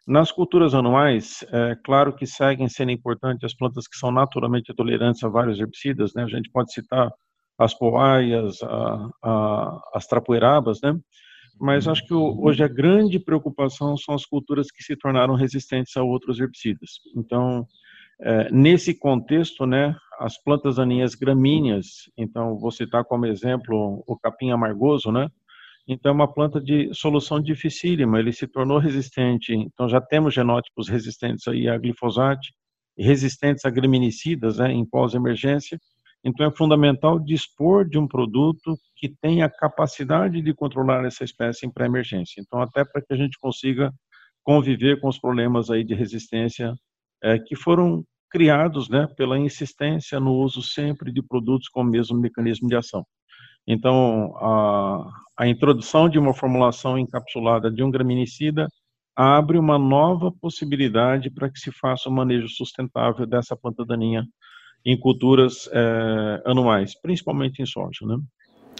Nas 0.06 0.30
culturas 0.30 0.74
anuais, 0.74 1.44
é 1.50 1.76
claro 1.82 2.14
que 2.14 2.26
seguem 2.26 2.68
sendo 2.68 2.90
importantes 2.90 3.44
as 3.44 3.54
plantas 3.54 3.88
que 3.88 3.96
são 3.96 4.10
naturalmente 4.12 4.74
tolerantes 4.74 5.22
a 5.24 5.28
vários 5.28 5.58
herbicidas, 5.58 6.12
né? 6.14 6.24
A 6.24 6.28
gente 6.28 6.50
pode 6.50 6.72
citar 6.72 7.10
as 7.58 7.72
poaias, 7.72 8.62
a, 8.62 9.08
a, 9.22 9.80
as 9.94 10.06
trapoerabas, 10.06 10.80
né? 10.82 10.94
Mas 11.58 11.86
acho 11.86 12.04
que 12.04 12.12
hoje 12.12 12.62
a 12.62 12.68
grande 12.68 13.18
preocupação 13.18 13.96
são 13.96 14.14
as 14.14 14.26
culturas 14.26 14.70
que 14.70 14.82
se 14.82 14.96
tornaram 14.96 15.34
resistentes 15.34 15.96
a 15.96 16.02
outros 16.02 16.40
herbicidas. 16.40 17.00
Então, 17.16 17.66
é, 18.21 18.50
nesse 18.50 18.94
contexto, 18.94 19.66
né, 19.66 19.97
as 20.18 20.40
plantas 20.42 20.76
daninhas 20.76 21.14
gramíneas, 21.14 22.11
então 22.16 22.56
vou 22.59 22.71
citar 22.71 23.04
como 23.04 23.26
exemplo 23.26 24.02
o 24.06 24.16
capim 24.16 24.50
amargoso, 24.50 25.11
né? 25.11 25.28
Então 25.87 26.11
é 26.11 26.14
uma 26.14 26.33
planta 26.33 26.61
de 26.61 26.90
solução 26.94 27.40
dificílima, 27.40 28.18
ele 28.18 28.33
se 28.33 28.47
tornou 28.47 28.78
resistente, 28.78 29.52
então 29.52 29.88
já 29.88 30.00
temos 30.00 30.33
genótipos 30.33 30.88
resistentes 30.88 31.47
aí 31.47 31.68
a 31.68 31.76
glifosato, 31.76 32.49
resistentes 32.97 33.64
a 33.64 33.71
graminicidas, 33.71 34.59
né, 34.59 34.73
em 34.73 34.87
pós-emergência. 34.87 35.78
Então 36.25 36.47
é 36.47 36.50
fundamental 36.56 37.18
dispor 37.21 37.87
de 37.87 37.99
um 37.99 38.09
produto 38.09 38.78
que 38.97 39.11
tenha 39.21 39.50
capacidade 39.50 40.40
de 40.40 40.54
controlar 40.54 41.04
essa 41.04 41.23
espécie 41.23 41.66
em 41.66 41.71
pré-emergência. 41.71 42.40
Então 42.40 42.62
até 42.62 42.85
para 42.85 43.02
que 43.02 43.12
a 43.12 43.16
gente 43.16 43.38
consiga 43.38 43.92
conviver 44.42 45.00
com 45.00 45.09
os 45.09 45.18
problemas 45.18 45.71
aí 45.71 45.85
de 45.85 45.94
resistência 45.94 46.75
é, 47.24 47.38
que 47.38 47.56
foram 47.56 48.04
criados 48.30 48.88
né, 48.88 49.08
pela 49.16 49.38
insistência 49.38 50.20
no 50.20 50.34
uso 50.34 50.62
sempre 50.62 51.10
de 51.10 51.22
produtos 51.22 51.68
com 51.68 51.80
o 51.80 51.84
mesmo 51.84 52.18
mecanismo 52.18 52.68
de 52.68 52.76
ação. 52.76 53.04
Então, 53.66 54.36
a, 54.36 55.08
a 55.38 55.48
introdução 55.48 56.08
de 56.08 56.18
uma 56.18 56.34
formulação 56.34 56.98
encapsulada 56.98 57.70
de 57.70 57.82
um 57.82 57.90
graminicida 57.90 58.68
abre 59.16 59.56
uma 59.56 59.78
nova 59.78 60.30
possibilidade 60.30 61.30
para 61.30 61.48
que 61.48 61.58
se 61.58 61.72
faça 61.72 62.08
o 62.08 62.12
um 62.12 62.16
manejo 62.16 62.48
sustentável 62.48 63.26
dessa 63.26 63.56
planta 63.56 63.84
daninha 63.86 64.26
em 64.84 64.98
culturas 64.98 65.68
é, 65.72 66.42
anuais, 66.44 67.00
principalmente 67.00 67.62
em 67.62 67.66
soja. 67.66 68.04
Né? 68.04 68.18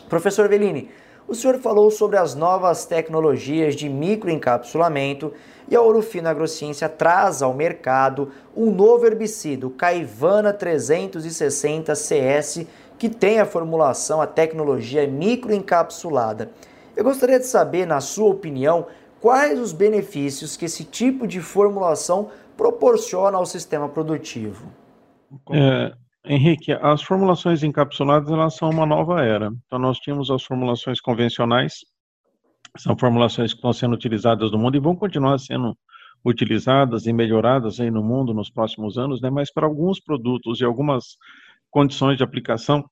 Professor 0.09 0.49
Velini, 0.49 0.91
o 1.27 1.35
senhor 1.35 1.59
falou 1.59 1.91
sobre 1.91 2.17
as 2.17 2.35
novas 2.35 2.85
tecnologias 2.85 3.75
de 3.75 3.89
microencapsulamento 3.89 5.33
e 5.69 5.75
a 5.75 5.81
Orofino 5.81 6.29
Agrociência 6.29 6.89
traz 6.89 7.43
ao 7.43 7.55
mercado 7.55 8.31
um 8.55 8.71
novo 8.71 9.07
herbicida, 9.07 9.67
o 9.67 9.71
Caivana 9.71 10.53
360 10.53 11.95
CS, 11.95 12.67
que 12.99 13.09
tem 13.09 13.41
a 13.41 13.47
formulação, 13.47 14.21
a 14.21 14.27
tecnologia 14.27 15.07
microencapsulada. 15.07 16.51
Eu 16.95 17.03
gostaria 17.03 17.41
de 17.41 17.47
saber, 17.47 17.87
na 17.87 18.01
sua 18.01 18.29
opinião, 18.29 18.87
quais 19.21 19.59
os 19.59 19.73
benefícios 19.73 20.57
que 20.57 20.67
esse 20.67 20.85
tipo 20.85 21.27
de 21.27 21.41
formulação 21.41 22.29
proporciona 22.57 23.39
ao 23.39 23.47
sistema 23.47 23.89
produtivo. 23.89 24.67
É, 25.51 25.93
Henrique, 26.27 26.73
as 26.73 27.03
formulações 27.03 27.63
encapsuladas 27.63 28.31
elas 28.31 28.57
são 28.57 28.71
uma 28.71 28.87
nova 28.87 29.23
era. 29.23 29.53
Então 29.67 29.79
nós 29.79 29.99
tínhamos 29.99 30.31
as 30.31 30.43
formulações 30.43 31.01
convencionais, 31.01 31.81
são 32.79 32.97
formulações 32.97 33.53
que 33.53 33.59
estão 33.59 33.73
sendo 33.73 33.95
utilizadas 33.95 34.51
no 34.51 34.59
mundo 34.59 34.77
e 34.77 34.81
vão 34.81 34.97
continuar 34.97 35.39
sendo 35.39 35.77
utilizadas 36.25 37.07
e 37.07 37.13
melhoradas 37.13 37.79
aí 37.79 37.91
no 37.91 38.03
mundo 38.03 38.33
nos 38.33 38.51
próximos 38.51 38.97
anos, 38.97 39.21
né? 39.21 39.29
Mas 39.29 39.53
para 39.53 39.67
alguns 39.67 40.01
produtos 40.01 40.61
e 40.61 40.65
algumas 40.65 41.19
condições 41.71 42.17
de 42.17 42.25
aplicação, 42.25 42.83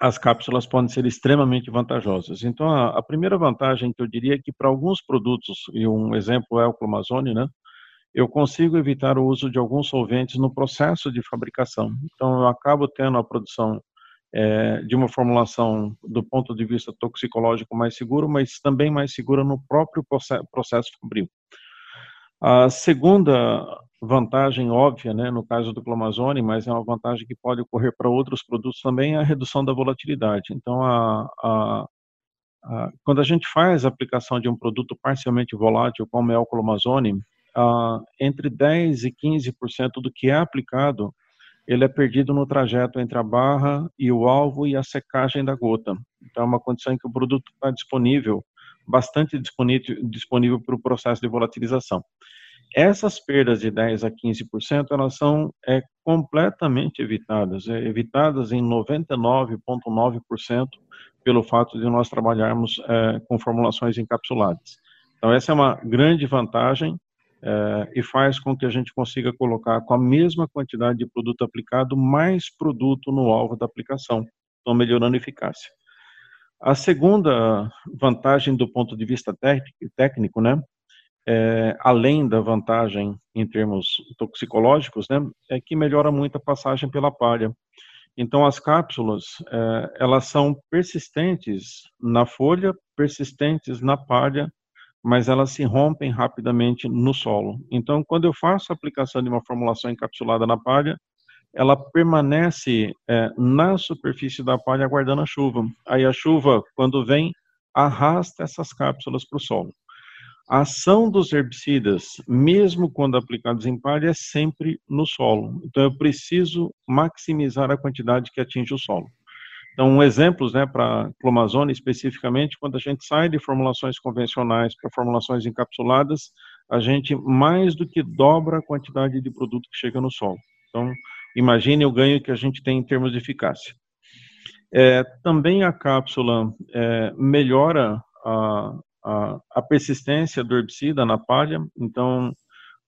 as 0.00 0.16
cápsulas 0.16 0.66
podem 0.66 0.88
ser 0.88 1.04
extremamente 1.04 1.70
vantajosas. 1.70 2.42
Então 2.42 2.70
a, 2.70 2.98
a 2.98 3.02
primeira 3.02 3.36
vantagem 3.36 3.92
que 3.92 4.02
eu 4.02 4.06
diria 4.06 4.34
é 4.36 4.38
que 4.38 4.52
para 4.52 4.68
alguns 4.68 5.02
produtos, 5.04 5.64
e 5.74 5.86
um 5.86 6.14
exemplo 6.14 6.58
é 6.58 6.66
o 6.66 6.72
clomazone, 6.72 7.34
né? 7.34 7.46
Eu 8.14 8.28
consigo 8.28 8.76
evitar 8.76 9.18
o 9.18 9.24
uso 9.24 9.50
de 9.50 9.58
alguns 9.58 9.88
solventes 9.88 10.36
no 10.36 10.52
processo 10.52 11.10
de 11.10 11.22
fabricação. 11.22 11.90
Então, 12.14 12.40
eu 12.40 12.48
acabo 12.48 12.86
tendo 12.86 13.16
a 13.16 13.24
produção 13.24 13.80
é, 14.34 14.82
de 14.82 14.96
uma 14.96 15.08
formulação 15.08 15.96
do 16.02 16.22
ponto 16.22 16.54
de 16.54 16.64
vista 16.64 16.92
toxicológico 16.98 17.76
mais 17.76 17.96
seguro, 17.96 18.28
mas 18.28 18.58
também 18.60 18.90
mais 18.90 19.14
segura 19.14 19.44
no 19.44 19.60
próprio 19.68 20.04
processo 20.50 20.90
fabril. 21.00 21.28
A 22.40 22.68
segunda 22.68 23.64
vantagem 24.00 24.70
óbvia, 24.70 25.14
né, 25.14 25.30
no 25.30 25.46
caso 25.46 25.72
do 25.72 25.82
clomazone, 25.82 26.42
mas 26.42 26.66
é 26.66 26.72
uma 26.72 26.84
vantagem 26.84 27.24
que 27.26 27.36
pode 27.36 27.60
ocorrer 27.60 27.94
para 27.96 28.08
outros 28.10 28.42
produtos 28.42 28.80
também, 28.80 29.14
é 29.14 29.18
a 29.18 29.22
redução 29.22 29.64
da 29.64 29.72
volatilidade. 29.72 30.52
Então, 30.52 30.82
a, 30.82 31.30
a, 31.40 31.86
a, 32.64 32.90
quando 33.04 33.20
a 33.20 33.24
gente 33.24 33.46
faz 33.46 33.84
a 33.84 33.88
aplicação 33.88 34.40
de 34.40 34.48
um 34.48 34.56
produto 34.56 34.98
parcialmente 35.00 35.54
volátil, 35.54 36.06
como 36.10 36.32
é 36.32 36.38
o 36.38 36.46
clomazone, 36.46 37.14
ah, 37.54 38.00
entre 38.20 38.50
10% 38.50 39.04
e 39.04 39.12
15% 39.12 40.02
do 40.02 40.10
que 40.12 40.30
é 40.30 40.34
aplicado, 40.34 41.14
ele 41.66 41.84
é 41.84 41.88
perdido 41.88 42.32
no 42.34 42.46
trajeto 42.46 42.98
entre 42.98 43.18
a 43.18 43.22
barra 43.22 43.88
e 43.98 44.10
o 44.10 44.26
alvo 44.28 44.66
e 44.66 44.74
a 44.76 44.82
secagem 44.82 45.44
da 45.44 45.54
gota. 45.54 45.96
Então, 46.22 46.42
é 46.42 46.46
uma 46.46 46.60
condição 46.60 46.92
em 46.92 46.98
que 46.98 47.06
o 47.06 47.12
produto 47.12 47.52
está 47.54 47.70
disponível, 47.70 48.44
bastante 48.86 49.38
disponível, 49.38 50.60
para 50.60 50.74
o 50.74 50.80
processo 50.80 51.22
de 51.22 51.28
volatilização. 51.28 52.04
Essas 52.74 53.20
perdas 53.20 53.60
de 53.60 53.70
10 53.70 54.02
a 54.02 54.10
15%, 54.10 54.86
elas 54.90 55.16
são 55.16 55.52
é, 55.66 55.82
completamente 56.02 57.02
evitadas, 57.02 57.68
é, 57.68 57.86
evitadas 57.86 58.50
em 58.50 58.62
99,9% 58.62 60.68
pelo 61.22 61.42
fato 61.42 61.78
de 61.78 61.84
nós 61.84 62.08
trabalharmos 62.08 62.80
é, 62.88 63.20
com 63.28 63.38
formulações 63.38 63.98
encapsuladas. 63.98 64.78
Então, 65.18 65.30
essa 65.32 65.52
é 65.52 65.54
uma 65.54 65.74
grande 65.84 66.26
vantagem 66.26 66.96
é, 67.44 67.90
e 67.94 68.02
faz 68.02 68.38
com 68.38 68.56
que 68.56 68.64
a 68.64 68.70
gente 68.70 68.94
consiga 68.94 69.32
colocar 69.32 69.80
com 69.80 69.94
a 69.94 69.98
mesma 69.98 70.46
quantidade 70.48 70.98
de 70.98 71.06
produto 71.06 71.42
aplicado 71.42 71.96
mais 71.96 72.54
produto 72.56 73.10
no 73.10 73.30
alvo 73.30 73.56
da 73.56 73.66
aplicação, 73.66 74.24
então 74.60 74.74
melhorando 74.74 75.16
a 75.16 75.18
eficácia. 75.18 75.70
A 76.60 76.76
segunda 76.76 77.68
vantagem 78.00 78.54
do 78.54 78.70
ponto 78.70 78.96
de 78.96 79.04
vista 79.04 79.36
técnico, 79.96 80.40
né, 80.40 80.62
é, 81.26 81.76
além 81.80 82.28
da 82.28 82.40
vantagem 82.40 83.16
em 83.34 83.46
termos 83.46 83.96
toxicológicos, 84.16 85.06
né, 85.10 85.20
é 85.50 85.60
que 85.60 85.74
melhora 85.74 86.12
muito 86.12 86.36
a 86.36 86.40
passagem 86.40 86.88
pela 86.88 87.10
palha. 87.10 87.52
Então, 88.16 88.44
as 88.44 88.60
cápsulas, 88.60 89.24
é, 89.50 89.94
elas 89.98 90.26
são 90.26 90.54
persistentes 90.70 91.82
na 92.00 92.26
folha, 92.26 92.74
persistentes 92.96 93.80
na 93.80 93.96
palha, 93.96 94.52
mas 95.02 95.28
elas 95.28 95.50
se 95.50 95.64
rompem 95.64 96.10
rapidamente 96.10 96.88
no 96.88 97.12
solo. 97.12 97.58
Então, 97.70 98.04
quando 98.04 98.24
eu 98.24 98.32
faço 98.32 98.72
a 98.72 98.74
aplicação 98.74 99.22
de 99.22 99.28
uma 99.28 99.44
formulação 99.44 99.90
encapsulada 99.90 100.46
na 100.46 100.56
palha, 100.56 100.96
ela 101.54 101.76
permanece 101.76 102.92
é, 103.08 103.30
na 103.36 103.76
superfície 103.76 104.42
da 104.42 104.56
palha 104.56 104.84
aguardando 104.84 105.22
a 105.22 105.26
chuva. 105.26 105.66
Aí 105.86 106.04
a 106.04 106.12
chuva, 106.12 106.62
quando 106.74 107.04
vem, 107.04 107.32
arrasta 107.74 108.42
essas 108.42 108.72
cápsulas 108.72 109.24
para 109.24 109.36
o 109.36 109.40
solo. 109.40 109.74
A 110.48 110.60
ação 110.60 111.10
dos 111.10 111.32
herbicidas, 111.32 112.16
mesmo 112.28 112.90
quando 112.90 113.16
aplicados 113.16 113.64
em 113.64 113.78
palha, 113.78 114.10
é 114.10 114.14
sempre 114.14 114.80
no 114.88 115.06
solo. 115.06 115.60
Então 115.64 115.82
eu 115.82 115.96
preciso 115.96 116.70
maximizar 116.86 117.70
a 117.70 117.76
quantidade 117.76 118.30
que 118.30 118.40
atinge 118.40 118.74
o 118.74 118.78
solo. 118.78 119.06
Então, 119.72 120.02
exemplos 120.02 120.52
né, 120.52 120.66
para 120.66 121.10
clomazone 121.20 121.72
especificamente, 121.72 122.58
quando 122.58 122.76
a 122.76 122.80
gente 122.80 123.06
sai 123.06 123.28
de 123.28 123.38
formulações 123.38 123.98
convencionais 123.98 124.74
para 124.76 124.90
formulações 124.94 125.46
encapsuladas, 125.46 126.30
a 126.70 126.78
gente 126.78 127.14
mais 127.16 127.74
do 127.74 127.86
que 127.86 128.02
dobra 128.02 128.58
a 128.58 128.62
quantidade 128.62 129.20
de 129.20 129.30
produto 129.30 129.68
que 129.70 129.78
chega 129.78 130.00
no 130.00 130.10
solo. 130.10 130.38
Então, 130.68 130.92
imagine 131.34 131.86
o 131.86 131.92
ganho 131.92 132.22
que 132.22 132.30
a 132.30 132.34
gente 132.34 132.62
tem 132.62 132.78
em 132.78 132.82
termos 132.82 133.12
de 133.12 133.18
eficácia. 133.18 133.74
É, 134.74 135.04
também 135.22 135.64
a 135.64 135.72
cápsula 135.72 136.52
é, 136.74 137.12
melhora 137.16 138.02
a, 138.24 138.78
a, 139.04 139.38
a, 139.56 139.62
persistência 139.62 140.42
do 140.42 140.56
herbicida 140.56 141.04
na 141.04 141.18
palha, 141.18 141.58
então 141.78 142.32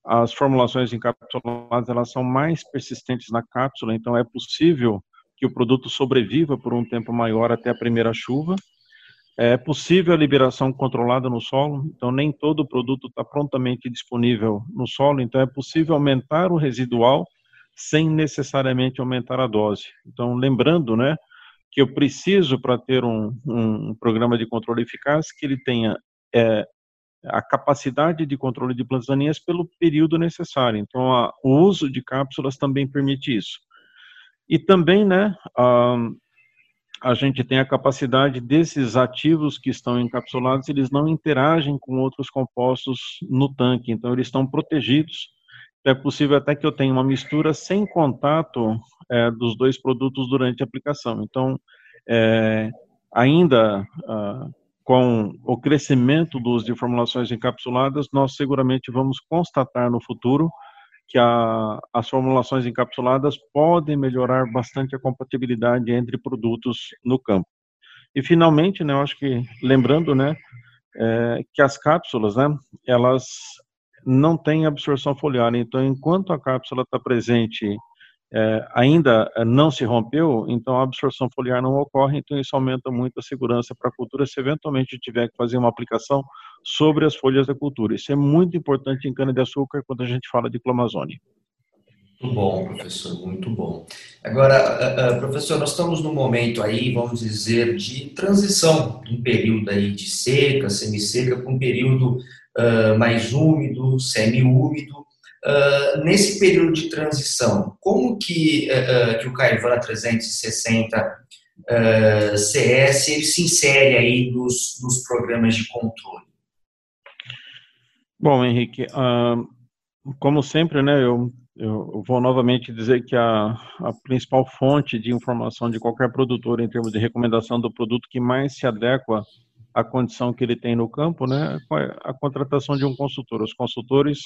as 0.03 0.33
formulações 0.33 0.93
encapsuladas 0.93 1.89
elas 1.89 2.11
são 2.11 2.23
mais 2.23 2.67
persistentes 2.71 3.27
na 3.31 3.43
cápsula, 3.43 3.93
então 3.93 4.17
é 4.17 4.23
possível 4.23 5.03
que 5.37 5.45
o 5.45 5.53
produto 5.53 5.89
sobreviva 5.89 6.57
por 6.57 6.73
um 6.73 6.83
tempo 6.83 7.11
maior 7.11 7.51
até 7.51 7.69
a 7.69 7.75
primeira 7.75 8.13
chuva. 8.13 8.55
É 9.37 9.57
possível 9.57 10.13
a 10.13 10.17
liberação 10.17 10.71
controlada 10.71 11.29
no 11.29 11.41
solo, 11.41 11.83
então 11.93 12.09
nem 12.09 12.31
todo 12.31 12.61
o 12.61 12.67
produto 12.67 13.07
está 13.07 13.23
prontamente 13.23 13.89
disponível 13.89 14.61
no 14.73 14.87
solo, 14.87 15.19
então 15.19 15.41
é 15.41 15.45
possível 15.45 15.93
aumentar 15.93 16.53
o 16.53 16.57
residual 16.57 17.25
sem 17.75 18.09
necessariamente 18.09 19.01
aumentar 19.01 19.39
a 19.41 19.47
dose. 19.47 19.83
Então, 20.07 20.35
lembrando, 20.35 20.95
né, 20.95 21.17
que 21.69 21.81
eu 21.81 21.93
preciso 21.93 22.57
para 22.57 22.77
ter 22.77 23.03
um, 23.03 23.37
um, 23.45 23.93
programa 23.95 24.37
de 24.37 24.47
controle 24.47 24.83
eficaz 24.83 25.33
que 25.33 25.45
ele 25.45 25.61
tenha 25.61 25.97
é, 26.33 26.65
a 27.25 27.41
capacidade 27.41 28.25
de 28.25 28.37
controle 28.37 28.73
de 28.73 28.85
plantas 28.85 29.07
daninhas 29.07 29.39
pelo 29.39 29.69
período 29.77 30.17
necessário. 30.17 30.79
Então, 30.79 31.13
a, 31.13 31.33
o 31.43 31.59
uso 31.59 31.91
de 31.91 32.01
cápsulas 32.01 32.55
também 32.55 32.87
permite 32.87 33.35
isso. 33.35 33.59
E 34.47 34.59
também, 34.59 35.03
né, 35.03 35.35
a, 35.57 35.95
a 37.01 37.13
gente 37.13 37.43
tem 37.43 37.59
a 37.59 37.65
capacidade 37.65 38.39
desses 38.39 38.95
ativos 38.95 39.57
que 39.57 39.69
estão 39.69 39.99
encapsulados, 39.99 40.69
eles 40.69 40.91
não 40.91 41.07
interagem 41.07 41.77
com 41.79 41.99
outros 41.99 42.29
compostos 42.29 43.19
no 43.29 43.53
tanque, 43.53 43.91
então 43.91 44.13
eles 44.13 44.27
estão 44.27 44.45
protegidos. 44.45 45.29
É 45.83 45.93
possível 45.93 46.37
até 46.37 46.55
que 46.55 46.65
eu 46.65 46.71
tenha 46.71 46.91
uma 46.91 47.03
mistura 47.03 47.53
sem 47.53 47.85
contato 47.85 48.79
é, 49.09 49.29
dos 49.29 49.55
dois 49.55 49.79
produtos 49.79 50.27
durante 50.29 50.63
a 50.63 50.65
aplicação. 50.65 51.21
Então, 51.23 51.59
é, 52.07 52.71
ainda 53.13 53.85
ah, 54.07 54.47
com 54.83 55.31
o 55.43 55.57
crescimento 55.57 56.39
do 56.39 56.51
uso 56.51 56.65
de 56.65 56.75
formulações 56.75 57.31
encapsuladas, 57.31 58.07
nós 58.11 58.35
seguramente 58.35 58.91
vamos 58.91 59.19
constatar 59.19 59.89
no 59.89 60.01
futuro 60.01 60.49
que 61.07 61.17
a, 61.17 61.79
as 61.93 62.09
formulações 62.09 62.65
encapsuladas 62.65 63.37
podem 63.53 63.95
melhorar 63.95 64.51
bastante 64.51 64.95
a 64.95 64.99
compatibilidade 64.99 65.91
entre 65.91 66.17
produtos 66.17 66.89
no 67.03 67.19
campo. 67.19 67.47
E 68.15 68.23
finalmente, 68.23 68.83
né, 68.83 68.93
eu 68.93 69.01
acho 69.01 69.17
que 69.17 69.43
lembrando, 69.61 70.15
né, 70.15 70.35
é, 70.97 71.41
que 71.53 71.61
as 71.61 71.77
cápsulas, 71.77 72.35
né, 72.35 72.47
elas 72.87 73.25
não 74.05 74.37
têm 74.37 74.65
absorção 74.65 75.15
foliar. 75.15 75.53
Então, 75.55 75.83
enquanto 75.83 76.31
a 76.31 76.39
cápsula 76.39 76.83
está 76.83 76.99
presente 76.99 77.75
é, 78.37 78.67
ainda 78.73 79.31
é, 79.37 79.45
não 79.45 79.71
se 79.71 79.85
rompeu, 79.85 80.45
então 80.49 80.77
a 80.77 80.83
absorção 80.83 81.29
foliar 81.33 81.61
não 81.61 81.79
ocorre, 81.79 82.17
então 82.17 82.37
isso 82.37 82.53
aumenta 82.53 82.91
muito 82.91 83.17
a 83.17 83.21
segurança 83.21 83.73
para 83.73 83.89
a 83.89 83.93
cultura 83.93 84.25
se 84.25 84.37
eventualmente 84.37 84.99
tiver 84.99 85.29
que 85.29 85.37
fazer 85.37 85.57
uma 85.57 85.69
aplicação 85.69 86.21
sobre 86.61 87.05
as 87.05 87.15
folhas 87.15 87.47
da 87.47 87.55
cultura. 87.55 87.95
Isso 87.95 88.11
é 88.11 88.15
muito 88.15 88.57
importante 88.57 89.07
em 89.07 89.13
cana-de-açúcar 89.13 89.83
quando 89.87 90.03
a 90.03 90.05
gente 90.05 90.27
fala 90.29 90.49
de 90.49 90.59
clomazone. 90.59 91.21
Muito 92.21 92.35
bom, 92.35 92.65
professor, 92.65 93.25
muito 93.25 93.49
bom. 93.49 93.85
Agora, 94.21 95.17
professor, 95.19 95.57
nós 95.57 95.71
estamos 95.71 96.01
num 96.01 96.13
momento 96.13 96.61
aí, 96.61 96.91
vamos 96.93 97.21
dizer, 97.21 97.75
de 97.77 98.09
transição, 98.09 99.01
um 99.09 99.21
período 99.21 99.69
aí 99.69 99.91
de 99.91 100.09
seca, 100.09 100.69
semi-seca, 100.69 101.37
para 101.37 101.51
um 101.51 101.59
período 101.59 102.17
mais 102.97 103.31
úmido, 103.31 103.99
semi-úmido, 103.99 105.04
Uh, 105.45 106.03
nesse 106.03 106.39
período 106.39 106.73
de 106.73 106.89
transição, 106.89 107.77
como 107.79 108.17
que, 108.17 108.67
uh, 108.71 109.19
que 109.19 109.27
o 109.27 109.33
Caivan 109.33 109.79
360 109.79 110.97
uh, 111.59 112.35
CS 112.35 113.09
ele 113.09 113.23
se 113.23 113.43
insere 113.43 113.95
aí 113.95 114.31
nos, 114.31 114.79
nos 114.81 115.03
programas 115.03 115.53
de 115.53 115.67
controle? 115.67 116.25
Bom, 118.19 118.43
Henrique, 118.43 118.87
como 120.19 120.41
sempre, 120.41 120.81
né, 120.81 121.03
eu, 121.03 121.31
eu 121.55 122.03
vou 122.07 122.19
novamente 122.19 122.73
dizer 122.73 123.05
que 123.05 123.15
a, 123.15 123.55
a 123.81 123.93
principal 124.03 124.47
fonte 124.47 124.97
de 124.97 125.13
informação 125.13 125.69
de 125.69 125.79
qualquer 125.79 126.11
produtor 126.11 126.59
em 126.59 126.67
termos 126.67 126.91
de 126.91 126.97
recomendação 126.97 127.59
do 127.61 127.71
produto 127.71 128.09
que 128.09 128.19
mais 128.19 128.57
se 128.57 128.65
adequa 128.65 129.21
à 129.75 129.83
condição 129.83 130.33
que 130.33 130.43
ele 130.43 130.55
tem 130.55 130.75
no 130.75 130.89
campo, 130.89 131.27
né, 131.27 131.59
é 131.73 131.97
a 132.03 132.13
contratação 132.13 132.75
de 132.75 132.83
um 132.83 132.95
consultor. 132.95 133.43
Os 133.43 133.53
consultores 133.53 134.21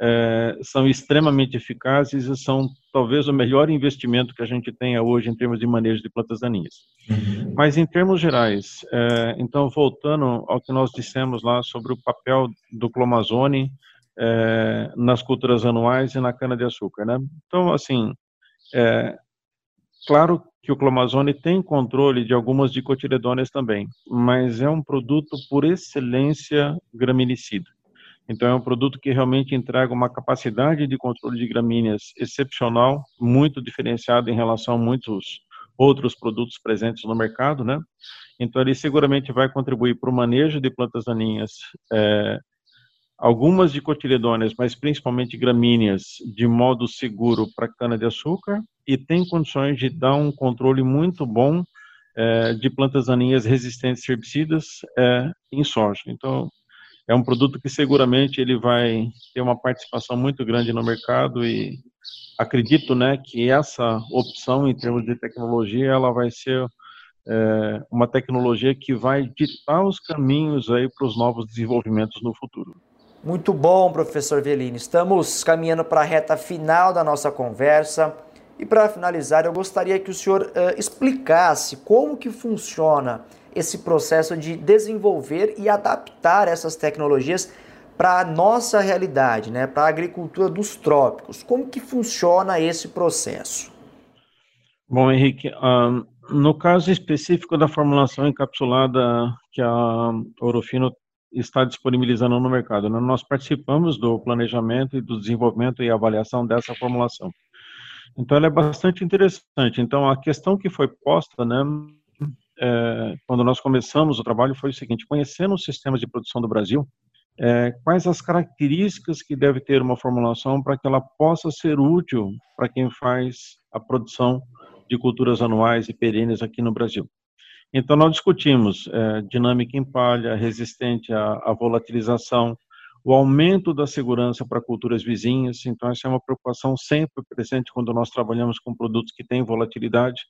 é, 0.00 0.58
são 0.62 0.88
extremamente 0.88 1.56
eficazes 1.56 2.26
e 2.26 2.36
são 2.36 2.68
talvez 2.92 3.28
o 3.28 3.32
melhor 3.32 3.70
investimento 3.70 4.34
que 4.34 4.42
a 4.42 4.46
gente 4.46 4.72
tenha 4.72 5.02
hoje 5.02 5.30
em 5.30 5.36
termos 5.36 5.58
de 5.58 5.66
manejo 5.66 6.02
de 6.02 6.10
plantas 6.10 6.40
daninhas. 6.40 6.74
Uhum. 7.08 7.54
Mas 7.56 7.76
em 7.76 7.86
termos 7.86 8.20
gerais, 8.20 8.84
é, 8.92 9.36
então 9.38 9.70
voltando 9.70 10.44
ao 10.48 10.60
que 10.60 10.72
nós 10.72 10.90
dissemos 10.90 11.42
lá 11.42 11.62
sobre 11.62 11.92
o 11.92 12.02
papel 12.02 12.48
do 12.72 12.90
clomazone 12.90 13.70
é, 14.18 14.92
nas 14.96 15.22
culturas 15.22 15.64
anuais 15.64 16.14
e 16.14 16.20
na 16.20 16.32
cana 16.32 16.56
de 16.56 16.64
açúcar, 16.64 17.04
né? 17.04 17.18
Então 17.46 17.72
assim, 17.72 18.12
é, 18.74 19.16
claro 20.06 20.42
que 20.62 20.72
o 20.72 20.76
clomazone 20.76 21.34
tem 21.34 21.62
controle 21.62 22.24
de 22.24 22.32
algumas 22.32 22.72
dicotiledôneas 22.72 23.50
também, 23.50 23.86
mas 24.08 24.60
é 24.60 24.68
um 24.68 24.82
produto 24.82 25.36
por 25.50 25.64
excelência 25.64 26.74
graminicida. 26.92 27.73
Então, 28.28 28.48
é 28.48 28.54
um 28.54 28.60
produto 28.60 28.98
que 28.98 29.12
realmente 29.12 29.54
entrega 29.54 29.92
uma 29.92 30.08
capacidade 30.08 30.86
de 30.86 30.96
controle 30.96 31.38
de 31.38 31.46
gramíneas 31.46 32.12
excepcional, 32.16 33.02
muito 33.20 33.62
diferenciado 33.62 34.30
em 34.30 34.34
relação 34.34 34.74
a 34.74 34.78
muitos 34.78 35.40
outros 35.76 36.14
produtos 36.14 36.58
presentes 36.58 37.04
no 37.04 37.14
mercado, 37.14 37.64
né? 37.64 37.78
Então, 38.40 38.62
ele 38.62 38.74
seguramente 38.74 39.32
vai 39.32 39.48
contribuir 39.48 39.98
para 39.98 40.10
o 40.10 40.12
manejo 40.12 40.60
de 40.60 40.70
plantas 40.70 41.04
daninhas, 41.04 41.52
é, 41.92 42.38
algumas 43.18 43.72
de 43.72 43.80
cotiledôneas, 43.80 44.54
mas 44.58 44.74
principalmente 44.74 45.36
gramíneas, 45.36 46.02
de 46.34 46.46
modo 46.46 46.88
seguro 46.88 47.46
para 47.54 47.68
cana-de-açúcar, 47.68 48.60
e 48.86 48.96
tem 48.96 49.26
condições 49.28 49.78
de 49.78 49.88
dar 49.88 50.14
um 50.14 50.32
controle 50.32 50.82
muito 50.82 51.26
bom 51.26 51.62
é, 52.16 52.54
de 52.54 52.70
plantas 52.70 53.06
daninhas 53.06 53.44
resistentes 53.44 54.08
a 54.08 54.12
herbicidas 54.12 54.80
é, 54.96 55.30
em 55.52 55.64
soja. 55.64 56.02
Então, 56.06 56.48
é 57.06 57.14
um 57.14 57.22
produto 57.22 57.60
que 57.60 57.68
seguramente 57.68 58.40
ele 58.40 58.58
vai 58.58 59.08
ter 59.34 59.40
uma 59.40 59.56
participação 59.56 60.16
muito 60.16 60.44
grande 60.44 60.72
no 60.72 60.82
mercado 60.82 61.44
e 61.44 61.78
acredito, 62.38 62.94
né, 62.94 63.18
que 63.22 63.50
essa 63.50 64.00
opção 64.10 64.68
em 64.68 64.74
termos 64.74 65.04
de 65.04 65.14
tecnologia, 65.14 65.90
ela 65.90 66.12
vai 66.12 66.30
ser 66.30 66.66
é, 67.26 67.82
uma 67.90 68.08
tecnologia 68.08 68.74
que 68.74 68.94
vai 68.94 69.22
ditar 69.36 69.84
os 69.84 70.00
caminhos 70.00 70.70
aí 70.70 70.88
para 70.88 71.06
os 71.06 71.16
novos 71.16 71.46
desenvolvimentos 71.46 72.22
no 72.22 72.34
futuro. 72.34 72.74
Muito 73.22 73.54
bom, 73.54 73.90
professor 73.90 74.42
Velini. 74.42 74.76
Estamos 74.76 75.42
caminhando 75.42 75.84
para 75.84 76.02
a 76.02 76.04
reta 76.04 76.36
final 76.36 76.92
da 76.92 77.02
nossa 77.02 77.30
conversa. 77.30 78.14
E 78.58 78.66
para 78.66 78.88
finalizar, 78.88 79.46
eu 79.46 79.52
gostaria 79.52 79.98
que 79.98 80.10
o 80.10 80.14
senhor 80.14 80.42
uh, 80.42 80.78
explicasse 80.78 81.78
como 81.78 82.16
que 82.16 82.30
funciona 82.30 83.22
esse 83.54 83.78
processo 83.78 84.36
de 84.36 84.56
desenvolver 84.56 85.54
e 85.58 85.68
adaptar 85.68 86.48
essas 86.48 86.76
tecnologias 86.76 87.52
para 87.96 88.20
a 88.20 88.24
nossa 88.24 88.80
realidade, 88.80 89.50
né, 89.50 89.66
para 89.66 89.84
a 89.84 89.88
agricultura 89.88 90.48
dos 90.48 90.76
trópicos. 90.76 91.42
Como 91.42 91.68
que 91.68 91.80
funciona 91.80 92.58
esse 92.58 92.88
processo? 92.88 93.72
Bom, 94.88 95.10
Henrique, 95.10 95.48
uh, 95.48 96.06
no 96.34 96.54
caso 96.54 96.90
específico 96.90 97.56
da 97.56 97.68
formulação 97.68 98.26
encapsulada 98.26 99.32
que 99.52 99.62
a 99.62 100.10
Orofino 100.40 100.92
está 101.32 101.64
disponibilizando 101.64 102.38
no 102.38 102.50
mercado, 102.50 102.88
né, 102.88 103.00
nós 103.00 103.22
participamos 103.22 103.98
do 103.98 104.18
planejamento 104.18 104.96
e 104.96 105.00
do 105.00 105.18
desenvolvimento 105.18 105.82
e 105.82 105.90
avaliação 105.90 106.46
dessa 106.46 106.74
formulação. 106.74 107.30
Então, 108.16 108.36
ela 108.36 108.46
é 108.46 108.50
bastante 108.50 109.02
interessante. 109.02 109.80
Então, 109.80 110.08
a 110.08 110.16
questão 110.16 110.56
que 110.56 110.70
foi 110.70 110.86
posta, 110.86 111.44
né, 111.44 111.56
é, 112.60 113.14
quando 113.26 113.44
nós 113.44 113.60
começamos 113.60 114.18
o 114.18 114.24
trabalho 114.24 114.54
foi 114.54 114.70
o 114.70 114.74
seguinte: 114.74 115.06
conhecendo 115.06 115.54
os 115.54 115.64
sistemas 115.64 116.00
de 116.00 116.06
produção 116.06 116.40
do 116.40 116.48
Brasil, 116.48 116.86
é, 117.38 117.72
quais 117.82 118.06
as 118.06 118.20
características 118.20 119.22
que 119.22 119.34
deve 119.34 119.60
ter 119.60 119.82
uma 119.82 119.96
formulação 119.96 120.62
para 120.62 120.78
que 120.78 120.86
ela 120.86 121.00
possa 121.00 121.50
ser 121.50 121.78
útil 121.80 122.30
para 122.56 122.68
quem 122.68 122.90
faz 122.90 123.58
a 123.72 123.80
produção 123.80 124.42
de 124.88 124.98
culturas 124.98 125.42
anuais 125.42 125.88
e 125.88 125.94
perenes 125.94 126.42
aqui 126.42 126.62
no 126.62 126.72
Brasil. 126.72 127.08
Então, 127.72 127.96
nós 127.96 128.12
discutimos 128.12 128.88
é, 128.92 129.22
dinâmica 129.22 129.76
em 129.76 129.84
palha, 129.84 130.36
resistente 130.36 131.12
à, 131.12 131.32
à 131.44 131.52
volatilização, 131.52 132.56
o 133.04 133.12
aumento 133.12 133.74
da 133.74 133.86
segurança 133.86 134.46
para 134.48 134.62
culturas 134.62 135.02
vizinhas. 135.02 135.66
Então, 135.66 135.90
essa 135.90 136.06
é 136.06 136.10
uma 136.10 136.20
preocupação 136.20 136.76
sempre 136.76 137.22
presente 137.28 137.72
quando 137.72 137.92
nós 137.92 138.10
trabalhamos 138.10 138.58
com 138.60 138.74
produtos 138.74 139.12
que 139.12 139.24
têm 139.24 139.42
volatilidade. 139.42 140.22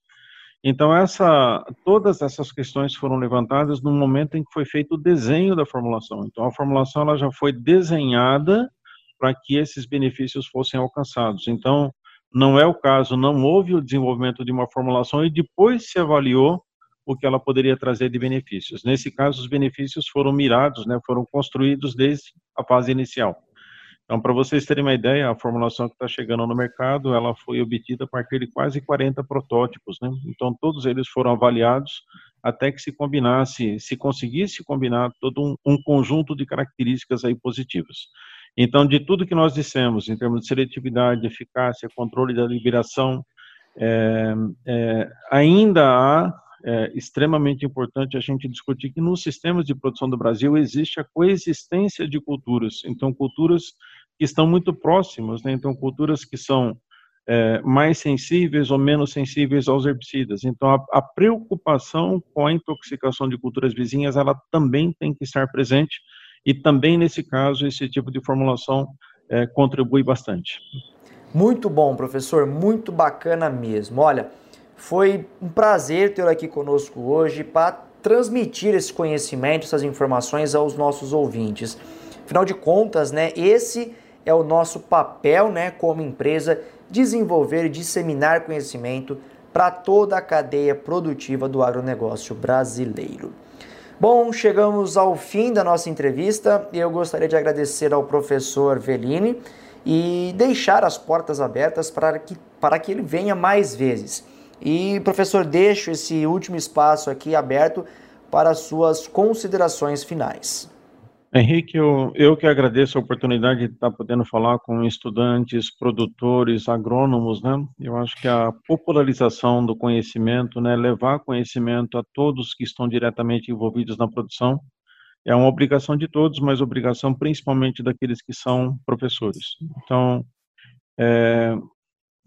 Então, 0.67 0.97
essa, 0.97 1.63
todas 1.85 2.23
essas 2.23 2.51
questões 2.51 2.95
foram 2.95 3.17
levantadas 3.17 3.83
no 3.83 3.93
momento 3.93 4.39
em 4.39 4.43
que 4.43 4.51
foi 4.51 4.65
feito 4.65 4.95
o 4.95 4.99
desenho 4.99 5.55
da 5.55 5.67
formulação. 5.67 6.25
Então, 6.25 6.47
a 6.47 6.53
formulação 6.53 7.03
ela 7.03 7.19
já 7.19 7.31
foi 7.31 7.53
desenhada 7.53 8.71
para 9.19 9.35
que 9.35 9.57
esses 9.57 9.85
benefícios 9.85 10.47
fossem 10.47 10.81
alcançados. 10.81 11.49
Então, 11.49 11.93
não 12.33 12.59
é 12.59 12.65
o 12.65 12.75
caso, 12.75 13.15
não 13.15 13.45
houve 13.45 13.75
o 13.75 13.81
desenvolvimento 13.83 14.43
de 14.43 14.51
uma 14.51 14.67
formulação 14.67 15.23
e 15.23 15.31
depois 15.31 15.91
se 15.91 15.99
avaliou 15.99 16.65
o 17.05 17.15
que 17.15 17.27
ela 17.27 17.39
poderia 17.39 17.77
trazer 17.77 18.09
de 18.09 18.19
benefícios. 18.19 18.83
Nesse 18.85 19.11
caso, 19.11 19.43
os 19.43 19.47
benefícios 19.47 20.09
foram 20.09 20.33
mirados, 20.33 20.87
né, 20.87 20.99
foram 21.05 21.27
construídos 21.31 21.95
desde 21.95 22.33
a 22.57 22.65
fase 22.65 22.91
inicial. 22.91 23.37
Então, 24.05 24.21
para 24.21 24.35
vocês 24.35 24.67
terem 24.67 24.85
uma 24.85 24.93
ideia, 24.93 25.31
a 25.31 25.35
formulação 25.35 25.89
que 25.89 25.95
está 25.95 26.07
chegando 26.07 26.47
no 26.47 26.55
mercado, 26.55 27.15
ela 27.15 27.35
foi 27.35 27.63
obtida 27.63 28.05
a 28.05 28.07
partir 28.07 28.39
de 28.39 28.47
quase 28.47 28.81
40 28.81 29.25
protótipos, 29.25 29.99
né? 30.01 30.11
Então, 30.27 30.55
todos 30.61 30.85
eles 30.85 31.09
foram 31.09 31.33
avaliados 31.33 32.03
até 32.43 32.71
que 32.71 32.79
se 32.79 32.93
combinasse, 32.93 33.81
se 33.81 33.97
conseguisse 33.97 34.63
combinar 34.63 35.11
todo 35.19 35.43
um, 35.43 35.57
um 35.65 35.83
conjunto 35.83 36.37
de 36.37 36.45
características 36.45 37.25
aí 37.25 37.35
positivas. 37.35 38.09
Então, 38.55 38.87
de 38.87 39.01
tudo 39.01 39.27
que 39.27 39.35
nós 39.35 39.55
dissemos, 39.55 40.09
em 40.09 40.17
termos 40.17 40.43
de 40.43 40.49
seletividade, 40.49 41.27
eficácia, 41.27 41.89
controle 41.97 42.35
da 42.35 42.45
liberação, 42.45 43.25
é, 43.77 44.35
é, 44.67 45.11
ainda 45.31 45.89
há 45.89 46.33
é 46.65 46.91
extremamente 46.95 47.67
importante 47.67 48.17
a 48.17 48.21
gente 48.21 48.49
discutir 48.49 48.91
que 48.91 49.01
nos 49.01 49.23
sistemas 49.23 49.67
de 49.67 49.75
produção 49.75 50.09
do 50.09 50.17
Brasil 50.17 50.57
existe 50.57 50.99
a 50.99 51.05
coexistência 51.05 52.09
de 52.09 52.19
culturas. 52.19 52.83
Então, 52.87 53.13
culturas 53.13 53.75
que 54.19 54.25
estão 54.25 54.47
muito 54.47 54.73
próximas, 54.73 55.43
né? 55.43 55.53
então 55.53 55.75
culturas 55.75 56.25
que 56.25 56.37
são 56.37 56.77
é, 57.27 57.61
mais 57.63 57.99
sensíveis 57.99 58.71
ou 58.71 58.79
menos 58.79 59.13
sensíveis 59.13 59.69
aos 59.69 59.85
herbicidas. 59.85 60.45
Então, 60.45 60.71
a, 60.71 60.85
a, 60.93 61.03
preocupação 61.03 62.23
com 62.33 62.47
a 62.47 62.53
intoxicação 62.53 63.29
de 63.29 63.39
culturas 63.39 63.75
vizinhas, 63.75 64.17
ela 64.17 64.35
também 64.51 64.95
tem 64.99 65.13
que 65.15 65.25
estar 65.25 65.47
presente 65.51 66.01
e 66.47 66.55
também 66.55 66.97
nesse 66.99 67.23
caso 67.23 67.67
esse 67.67 67.89
tipo 67.89 68.11
de 68.11 68.23
formulação 68.25 68.87
é, 69.29 69.47
contribui 69.47 70.03
bastante. 70.03 70.61
Muito 71.35 71.69
bom, 71.69 71.97
professor, 71.97 72.47
muito 72.47 72.93
bacana 72.93 73.51
mesmo. 73.51 74.01
Olha, 74.01 74.31
foi 74.77 75.27
um 75.41 75.49
prazer 75.49 76.15
tê-lo 76.15 76.29
aqui 76.29 76.49
conosco 76.49 77.01
hoje 77.01 77.45
para 77.45 77.85
transmitir 78.03 78.75
esse 78.75 78.93
conhecimento, 78.93 79.65
essas 79.65 79.83
informações 79.83 80.55
aos 80.55 80.77
nossos 80.77 81.13
ouvintes. 81.13 81.79
Afinal 82.25 82.45
de 82.45 82.55
contas, 82.55 83.11
né, 83.11 83.33
esse 83.35 83.95
é 84.27 84.35
o 84.35 84.43
nosso 84.43 84.81
papel, 84.81 85.51
né, 85.51 85.71
como 85.71 86.03
empresa, 86.03 86.61
desenvolver 86.91 87.67
e 87.67 87.69
disseminar 87.69 88.45
conhecimento 88.45 89.19
para 89.53 89.71
toda 89.71 90.17
a 90.17 90.21
cadeia 90.21 90.75
produtiva 90.75 91.49
do 91.49 91.63
agronegócio 91.63 92.35
brasileiro. 92.35 93.33
Bom, 94.01 94.33
chegamos 94.33 94.97
ao 94.97 95.15
fim 95.15 95.53
da 95.53 95.63
nossa 95.63 95.89
entrevista 95.89 96.69
eu 96.73 96.91
gostaria 96.91 97.29
de 97.29 97.37
agradecer 97.37 97.95
ao 97.95 98.05
professor 98.05 98.79
Velini 98.79 99.41
e 99.87 100.35
deixar 100.37 100.85
as 100.85 100.99
portas 100.99 101.41
abertas 101.41 101.91
para 101.91 102.19
que, 102.19 102.37
para 102.61 102.79
que 102.79 102.91
ele 102.91 103.03
venha 103.03 103.35
mais 103.35 103.75
vezes. 103.75 104.25
E, 104.61 105.01
professor, 105.01 105.45
deixo 105.45 105.91
esse 105.91 106.27
último 106.27 106.57
espaço 106.57 107.11
aqui 107.11 107.35
aberto 107.35 107.85
para 108.31 108.55
suas 108.55 109.07
considerações 109.07 110.03
finais. 110.03 110.73
Henrique, 111.37 111.77
eu, 111.77 112.13
eu 112.15 112.37
que 112.37 112.47
agradeço 112.47 112.97
a 112.97 113.01
oportunidade 113.01 113.67
de 113.67 113.75
estar 113.75 113.91
podendo 113.91 114.25
falar 114.25 114.61
com 114.61 114.85
estudantes, 114.85 115.69
produtores, 115.77 116.69
agrônomos, 116.69 117.43
né? 117.43 117.57
Eu 117.81 117.97
acho 117.97 118.15
que 118.21 118.29
a 118.29 118.53
popularização 118.69 119.67
do 119.67 119.77
conhecimento, 119.77 120.61
né, 120.61 120.77
levar 120.77 121.19
conhecimento 121.19 121.99
a 121.99 122.05
todos 122.15 122.55
que 122.55 122.63
estão 122.63 122.89
diretamente 122.89 123.51
envolvidos 123.51 123.99
na 123.99 124.09
produção, 124.09 124.61
é 125.27 125.35
uma 125.35 125.49
obrigação 125.49 125.97
de 125.97 126.07
todos, 126.07 126.39
mas 126.39 126.61
obrigação 126.61 127.13
principalmente 127.13 127.83
daqueles 127.83 128.23
que 128.23 128.33
são 128.33 128.79
professores. 128.87 129.57
Então, 129.83 130.25
é, 130.97 131.57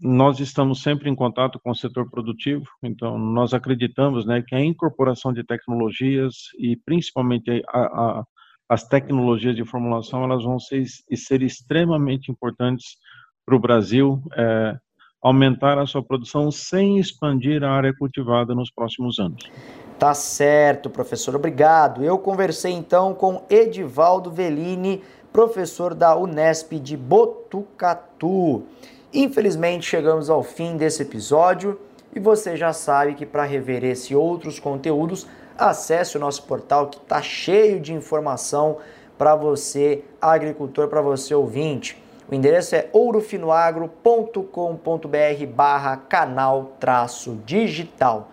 nós 0.00 0.38
estamos 0.38 0.82
sempre 0.82 1.10
em 1.10 1.14
contato 1.14 1.58
com 1.58 1.70
o 1.70 1.74
setor 1.74 2.08
produtivo, 2.08 2.64
então 2.82 3.18
nós 3.18 3.52
acreditamos 3.52 4.24
né, 4.24 4.42
que 4.46 4.54
a 4.54 4.64
incorporação 4.64 5.32
de 5.32 5.44
tecnologias 5.44 6.34
e 6.58 6.76
principalmente 6.76 7.62
a, 7.68 7.80
a, 7.80 8.24
as 8.68 8.84
tecnologias 8.86 9.56
de 9.56 9.64
formulação 9.64 10.22
elas 10.22 10.44
vão 10.44 10.58
ser, 10.58 10.84
ser 11.14 11.42
extremamente 11.42 12.30
importantes 12.30 12.96
para 13.44 13.56
o 13.56 13.58
Brasil 13.58 14.22
é, 14.36 14.76
aumentar 15.22 15.78
a 15.78 15.86
sua 15.86 16.02
produção 16.02 16.50
sem 16.50 16.98
expandir 16.98 17.64
a 17.64 17.70
área 17.70 17.92
cultivada 17.92 18.54
nos 18.54 18.70
próximos 18.70 19.18
anos. 19.18 19.50
Tá 19.98 20.14
certo, 20.14 20.88
professor. 20.88 21.34
Obrigado. 21.34 22.04
Eu 22.04 22.18
conversei 22.18 22.70
então 22.70 23.14
com 23.14 23.42
Edivaldo 23.50 24.30
Velini, 24.30 25.02
professor 25.32 25.92
da 25.92 26.16
Unesp 26.16 26.74
de 26.74 26.96
Botucatu. 26.96 28.62
Infelizmente, 29.12 29.86
chegamos 29.86 30.28
ao 30.28 30.42
fim 30.42 30.76
desse 30.76 31.02
episódio 31.02 31.80
e 32.14 32.20
você 32.20 32.56
já 32.56 32.72
sabe 32.72 33.14
que 33.14 33.24
para 33.24 33.44
rever 33.44 33.84
esse 33.84 34.12
e 34.12 34.16
outros 34.16 34.58
conteúdos, 34.58 35.26
acesse 35.56 36.16
o 36.16 36.20
nosso 36.20 36.42
portal 36.44 36.88
que 36.88 36.98
está 36.98 37.20
cheio 37.20 37.80
de 37.80 37.92
informação 37.92 38.78
para 39.16 39.34
você, 39.34 40.04
agricultor, 40.20 40.88
para 40.88 41.00
você 41.00 41.34
ouvinte. 41.34 42.02
O 42.30 42.34
endereço 42.34 42.76
é 42.76 42.88
ourofinoagro.com.br 42.92 45.46
barra 45.54 45.96
canal 45.96 46.72
traço 46.78 47.40
digital. 47.44 48.30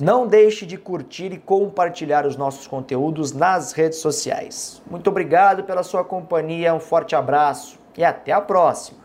Não 0.00 0.26
deixe 0.26 0.64
de 0.64 0.78
curtir 0.78 1.32
e 1.32 1.38
compartilhar 1.38 2.26
os 2.26 2.36
nossos 2.36 2.66
conteúdos 2.66 3.32
nas 3.32 3.72
redes 3.72 3.98
sociais. 3.98 4.82
Muito 4.90 5.08
obrigado 5.08 5.64
pela 5.64 5.82
sua 5.82 6.02
companhia, 6.02 6.74
um 6.74 6.80
forte 6.80 7.14
abraço 7.14 7.78
e 7.96 8.02
até 8.02 8.32
a 8.32 8.40
próxima! 8.40 9.04